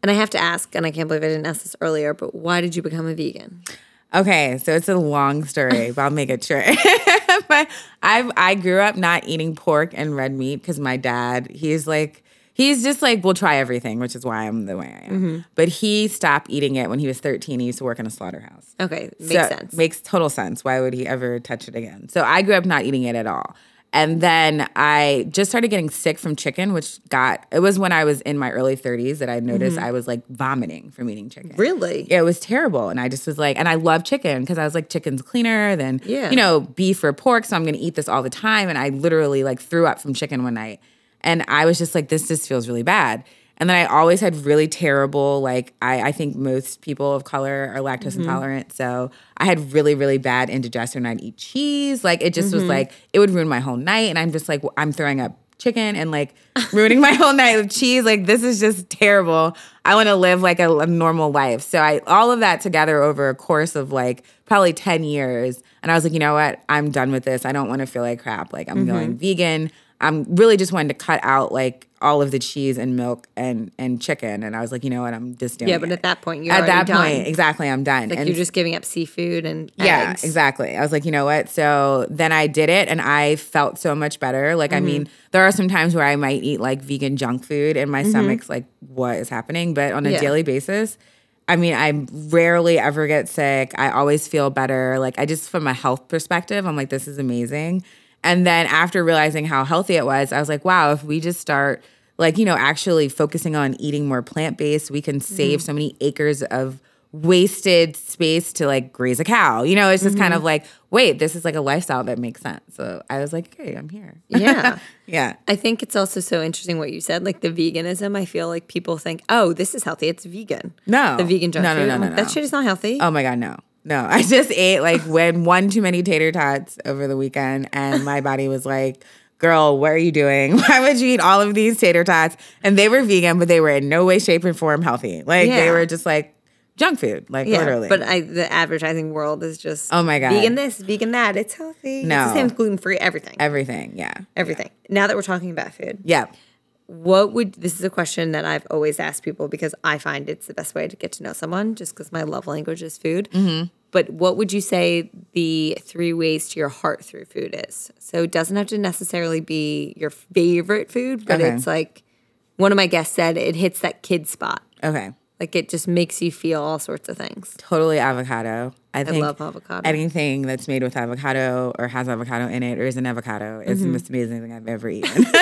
[0.03, 2.35] And I have to ask, and I can't believe I didn't ask this earlier, but
[2.35, 3.63] why did you become a vegan?
[4.13, 6.65] Okay, so it's a long story, but I'll make it short.
[7.49, 7.67] but
[8.03, 12.23] I I grew up not eating pork and red meat because my dad he's like
[12.57, 15.11] he's just like we'll try everything, which is why I'm the way I am.
[15.13, 15.37] Mm-hmm.
[15.55, 17.59] But he stopped eating it when he was 13.
[17.59, 18.75] He used to work in a slaughterhouse.
[18.79, 19.73] Okay, makes So- sense.
[19.73, 20.63] Makes total sense.
[20.65, 22.09] Why would he ever touch it again?
[22.09, 23.55] So I grew up not eating it at all.
[23.93, 28.03] And then I just started getting sick from chicken, which got it was when I
[28.03, 31.51] was in my early 30s that I noticed I was like vomiting from eating chicken.
[31.51, 31.61] Mm-hmm.
[31.61, 32.07] really?
[32.09, 32.89] Yeah, it was terrible.
[32.89, 35.77] And I just was like, and I love chicken because I was like, chicken's cleaner
[35.77, 36.29] than, Yeah.
[36.29, 37.45] you know, beef or pork.
[37.45, 38.67] So I'm going to eat this all the time.
[38.67, 40.81] And I literally like threw up from chicken one night.
[41.27, 43.25] And I was just like, this just feels really bad.
[43.57, 47.73] And then I always had really terrible, like, I, I think most people of color
[47.75, 48.21] are lactose mm-hmm.
[48.21, 48.71] intolerant.
[48.71, 51.05] So I had really, really bad indigestion.
[51.05, 52.03] I'd eat cheese.
[52.03, 52.69] Like, it just was mm-hmm.
[52.69, 54.09] like, it would ruin my whole night.
[54.09, 56.35] And I'm just like, I'm throwing up chicken and like
[56.71, 58.03] ruining my whole night with cheese.
[58.03, 59.57] Like this is just terrible.
[59.83, 61.61] I want to live like a, a normal life.
[61.61, 65.61] So I all of that together over a course of like probably 10 years.
[65.81, 66.61] And I was like, you know what?
[66.69, 67.45] I'm done with this.
[67.45, 68.53] I don't want to feel like crap.
[68.53, 69.17] Like I'm going mm-hmm.
[69.17, 69.71] vegan.
[69.99, 73.71] I'm really just wanting to cut out like all of the cheese and milk and
[73.79, 74.43] and chicken.
[74.43, 75.13] And I was like, you know what?
[75.13, 75.93] I'm just doing Yeah, but it.
[75.93, 76.97] at that point, you're at that done.
[76.97, 78.09] point, exactly, I'm done.
[78.09, 80.23] Like and you're just giving up seafood and yeah, eggs.
[80.23, 80.77] exactly.
[80.77, 81.49] I was like, you know what?
[81.49, 84.55] So then I did it and I felt so much better.
[84.55, 85.13] Like, I mean, mm-hmm.
[85.31, 88.11] there are some times where I might eat like vegan junk food and my mm-hmm.
[88.11, 89.73] stomach's like, what is happening?
[89.73, 90.19] But on a Yeah.
[90.21, 90.99] daily basis,
[91.47, 93.71] I mean, I rarely ever get sick.
[93.79, 94.99] I always feel better.
[94.99, 97.83] Like, I just, from a health perspective, I'm like, this is amazing.
[98.23, 101.39] And then after realizing how healthy it was, I was like, wow, if we just
[101.39, 101.83] start,
[102.17, 105.65] like, you know, actually focusing on eating more plant based, we can save mm-hmm.
[105.65, 109.63] so many acres of wasted space to like graze a cow.
[109.63, 110.45] You know, it's just kind of mm-hmm.
[110.45, 112.61] like, wait, this is like a lifestyle that makes sense.
[112.75, 114.21] So I was like, okay, I'm here.
[114.27, 114.79] Yeah.
[115.05, 115.35] yeah.
[115.47, 118.17] I think it's also so interesting what you said, like the veganism.
[118.17, 120.07] I feel like people think, oh, this is healthy.
[120.07, 120.73] It's vegan.
[120.85, 121.17] No.
[121.17, 121.87] The vegan junk No, no, food.
[121.87, 122.15] no, I'm no, no.
[122.15, 122.99] That shit is not healthy.
[122.99, 123.57] Oh my God, no.
[123.87, 128.03] No, I just ate like when one too many tater tots over the weekend, and
[128.03, 129.03] my body was like,
[129.39, 130.57] girl, what are you doing?
[130.67, 132.35] Why would you eat all of these tater tots?
[132.63, 135.23] And they were vegan, but they were in no way, shape, or form healthy.
[135.23, 136.33] Like they were just like
[136.75, 137.87] junk food, like yeah, literally.
[137.89, 140.31] but I, the advertising world is just Oh my God.
[140.33, 141.35] vegan this, vegan that.
[141.35, 142.03] It's healthy.
[142.03, 142.23] No.
[142.23, 144.13] it's the same gluten free, everything, Everything, yeah.
[144.35, 144.69] everything.
[144.89, 146.25] Now that we're talking about food, Yeah.
[146.87, 150.47] What would this is a question that I've always asked people because I find it's
[150.47, 153.29] the best way to get to know someone just because my love language is food.
[153.31, 153.67] Mm-hmm.
[153.91, 157.91] But what would you say the three ways to your heart through food is?
[157.99, 161.49] So it doesn't have to necessarily be your favorite food, but Okay.
[161.55, 162.03] it's like
[162.57, 164.61] one of my guests said it hits that kid spot.
[164.83, 165.11] Okay.
[165.39, 167.53] Like it just makes you feel all sorts of things.
[167.57, 168.73] Totally avocado.
[168.93, 169.87] I think love avocado.
[169.87, 173.77] anything that's made with avocado or has avocado in it or is an avocado is
[173.77, 173.85] Mm-hmm.
[173.85, 175.23] the most amazing thing I've ever eaten.
[175.25, 175.33] so,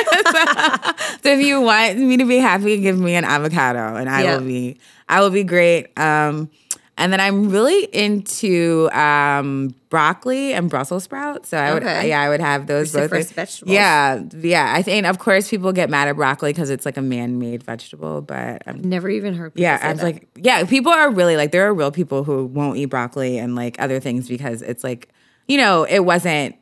[1.23, 4.37] so if you want me to be happy, give me an avocado and I Yeah.
[4.37, 4.77] will be
[5.07, 5.97] I will be great.
[5.97, 6.49] Um
[6.97, 11.49] and then I'm really into um, broccoli and Brussels sprouts.
[11.49, 12.07] So I would, Okay.
[12.09, 13.09] yeah, I would have those Your both.
[13.11, 13.73] first vegetables.
[13.73, 14.73] Yeah, yeah.
[14.75, 18.21] I think, of course, people get mad at broccoli because it's like a man-made vegetable,
[18.21, 20.05] but I'm Never even heard people yeah, I was that.
[20.05, 23.55] like, yeah, people are really like, there are real people who won't eat broccoli and
[23.55, 25.09] like other things because it's like,
[25.47, 26.55] you know, it wasn't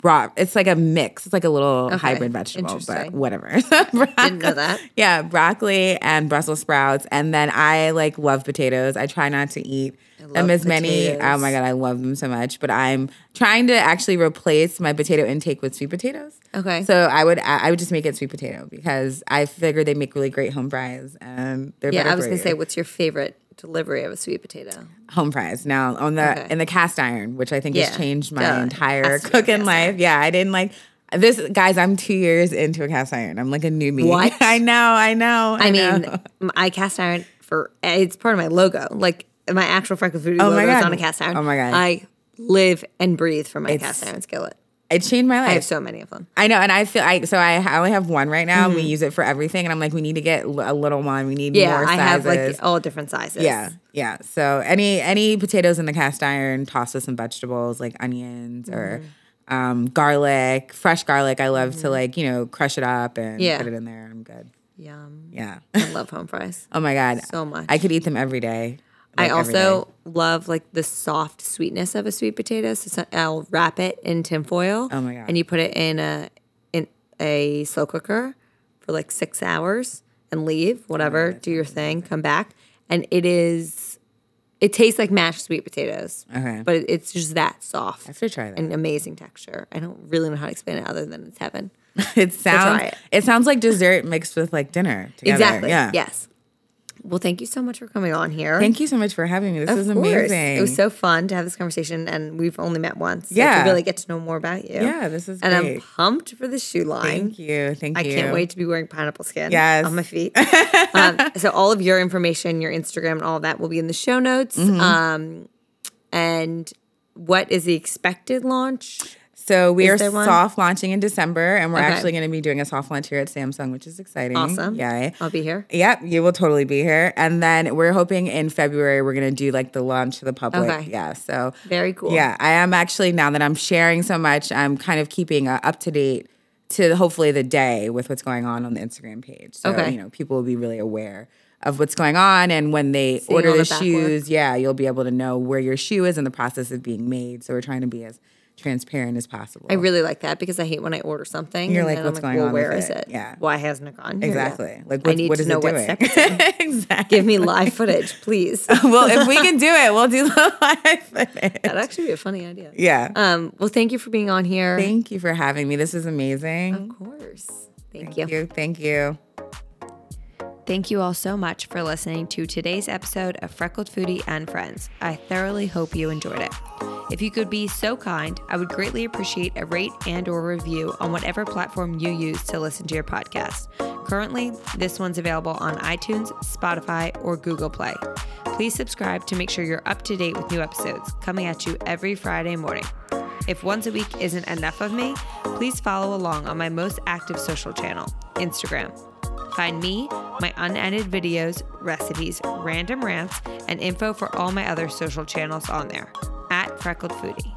[0.00, 0.32] brought.
[0.36, 1.26] It's like a mix.
[1.26, 3.48] It's like a little Okay, hybrid vegetable, but whatever.
[3.60, 4.80] Didn't know that.
[4.96, 8.96] Yeah, broccoli and Brussels sprouts, and then I like love potatoes.
[8.96, 11.10] I try not to eat them as many.
[11.10, 12.60] Oh my god, I love them so much.
[12.60, 16.38] But I'm trying to actually replace my potato intake with sweet potatoes.
[16.54, 16.84] Okay.
[16.84, 20.14] So I would I would just make it sweet potato because I figured they make
[20.14, 23.38] really great home fries and they're yeah, I was gonna you say, what's your favorite
[23.56, 24.86] delivery of a sweet potato?
[25.10, 26.46] home fries now on the Okay.
[26.50, 28.60] in the cast iron, which I think Yeah, has changed my duh.
[28.62, 29.96] entire cooking life.
[29.98, 30.72] Yeah, I didn't like
[31.12, 31.76] this, guys.
[31.76, 33.38] I'm two years into a cast iron.
[33.38, 34.06] I'm like a newbie.
[34.08, 34.32] What?
[34.40, 35.56] I know, I know.
[35.60, 38.88] I, I mean, I cast iron for it's part of my logo.
[38.90, 41.36] Like my actual Freckled Foodie Oh logo my is on a cast iron.
[41.36, 41.74] Oh my God.
[41.74, 42.06] I
[42.38, 44.56] live and breathe for my It's- cast iron skillet.
[44.92, 45.50] It changed my life.
[45.50, 46.26] I have so many of them.
[46.36, 48.66] I know, and I feel I so I, I only have one right now.
[48.66, 48.76] Mm-hmm.
[48.76, 51.26] We use it for everything, and I'm like, we need to get a little one.
[51.26, 53.42] We need Yeah, more I have like all different sizes.
[53.42, 54.18] yeah, yeah.
[54.22, 59.02] So any any potatoes in the cast iron, toss with some vegetables like onions or
[59.48, 59.54] Mm-hmm.
[59.54, 61.40] um, garlic, fresh garlic.
[61.40, 63.58] I love to like you know crush it up and Yeah.
[63.58, 64.08] put it in there.
[64.10, 64.50] I'm good.
[64.78, 65.28] Yum.
[65.32, 65.58] Yeah.
[65.74, 66.66] I love home fries.
[66.72, 67.66] Oh my god, So much.
[67.68, 68.78] I could eat them every day.
[69.16, 72.74] I like, every also love like the soft sweetness of a sweet potato.
[72.74, 74.88] So so- I'll wrap it in tinfoil.
[74.90, 75.24] Oh my God.
[75.28, 76.30] And you put it in a
[76.72, 76.86] in
[77.20, 78.34] a slow cooker
[78.80, 80.84] for like six hours and leave.
[80.88, 82.02] Whatever, do your thing.
[82.02, 82.50] Come back,
[82.88, 83.98] and it is.
[84.60, 86.24] It tastes like mashed sweet potatoes.
[86.34, 86.62] Okay.
[86.64, 88.04] But it's just that soft.
[88.04, 88.58] I have to try that.
[88.58, 89.66] and amazing texture.
[89.72, 91.72] I don't really know how to explain it other than it's heaven.
[92.14, 92.98] it sounds try it.
[93.10, 93.24] it.
[93.24, 95.34] sounds like dessert mixed with like dinner together.
[95.34, 95.68] Exactly.
[95.68, 95.90] Yeah.
[95.92, 96.28] Yes.
[97.04, 98.60] Well, thank you so much for coming on here.
[98.60, 99.60] Thank you so much for having me.
[99.60, 100.56] This Of is amazing.
[100.56, 103.28] It was so fun to have this conversation, and we've only met once.
[103.28, 103.64] So Yeah.
[103.64, 104.76] to really get to know more about you.
[104.76, 107.02] Yeah, this is and I'm pumped for the shoe line.
[107.04, 107.74] Thank you.
[107.74, 108.12] Thank I you.
[108.12, 109.84] I can't wait to be wearing pineapple skin Yes.
[109.84, 110.36] on my feet.
[110.94, 113.92] um, so all of your information, your Instagram, and all that will be in the
[113.92, 114.56] show notes.
[114.56, 114.80] Mm-hmm.
[114.80, 115.48] Um,
[116.12, 116.72] and
[117.14, 119.16] what is the expected launch?
[119.44, 121.88] So we Is are soft launching in December, and we're Okay.
[121.88, 124.36] actually going to be doing a soft launch here at Samsung, which is exciting.
[124.36, 124.76] Awesome.
[124.76, 125.14] Yay.
[125.20, 125.66] I'll be here.
[125.70, 127.12] Yep, you will totally be here.
[127.16, 130.32] And then we're hoping in February we're going to do like the launch to the
[130.32, 130.70] public.
[130.70, 130.90] Okay.
[130.90, 131.12] Yeah.
[131.14, 132.12] So Very cool.
[132.12, 135.58] Yeah, I am actually now that I'm sharing so much, I'm kind of keeping uh,
[135.64, 136.28] up to date
[136.70, 139.54] to hopefully the day with what's going on on the Instagram page.
[139.54, 139.90] So Okay.
[139.90, 141.28] you know, people will be really aware
[141.64, 143.82] of what's going on, and when they Seeing order the, the back work.
[143.82, 146.82] shoes, yeah, you'll be able to know where your shoe is in the process of
[146.82, 147.44] being made.
[147.44, 148.18] So we're trying to be as
[148.56, 149.66] transparent as possible.
[149.70, 151.70] I really like that because I hate when I order something.
[151.70, 152.96] You're and like, what's I'm going well, on Where with is it?
[152.98, 153.04] it?
[153.08, 153.34] Yeah.
[153.38, 154.20] Why hasn't it gone?
[154.20, 154.46] here yet?
[154.52, 154.82] exactly.
[154.86, 156.08] Like, I what, need what to is know it what doing?
[156.10, 157.18] step exactly.
[157.18, 158.66] Give me live footage, please.
[158.84, 161.62] well, if we can do it, we'll do the live footage.
[161.62, 162.72] That'd actually be a funny idea.
[162.76, 163.10] Yeah.
[163.16, 164.78] Um, well, thank you for being on here.
[164.78, 165.76] Thank you for having me.
[165.76, 166.74] This is amazing.
[166.74, 167.46] of course.
[167.92, 168.38] Thank, Thank you.
[168.38, 168.46] you.
[168.46, 169.18] Thank you.
[170.72, 174.88] Thank you all so much for listening to today's episode of Freckled Foodie and Friends.
[175.02, 176.50] I thoroughly hope you enjoyed it.
[177.10, 180.94] If you could be so kind, I would greatly appreciate a rate and or review
[180.98, 183.68] on whatever platform you use to listen to your podcast.
[184.06, 187.92] Currently, this one's available on iTunes, Spotify, or Google Play.
[188.46, 191.76] Please subscribe to make sure you're up to date with new episodes coming at you
[191.84, 192.84] every Friday morning.
[193.46, 195.14] If once a week isn't enough of me,
[195.44, 198.06] please follow along on my most active social channel,
[198.36, 199.11] Instagram.
[199.56, 200.08] Find me,
[200.40, 205.88] my unedited videos, recipes, random rants, and info for all my other social channels on
[205.88, 206.12] there
[206.50, 207.52] at Freckled Foodie.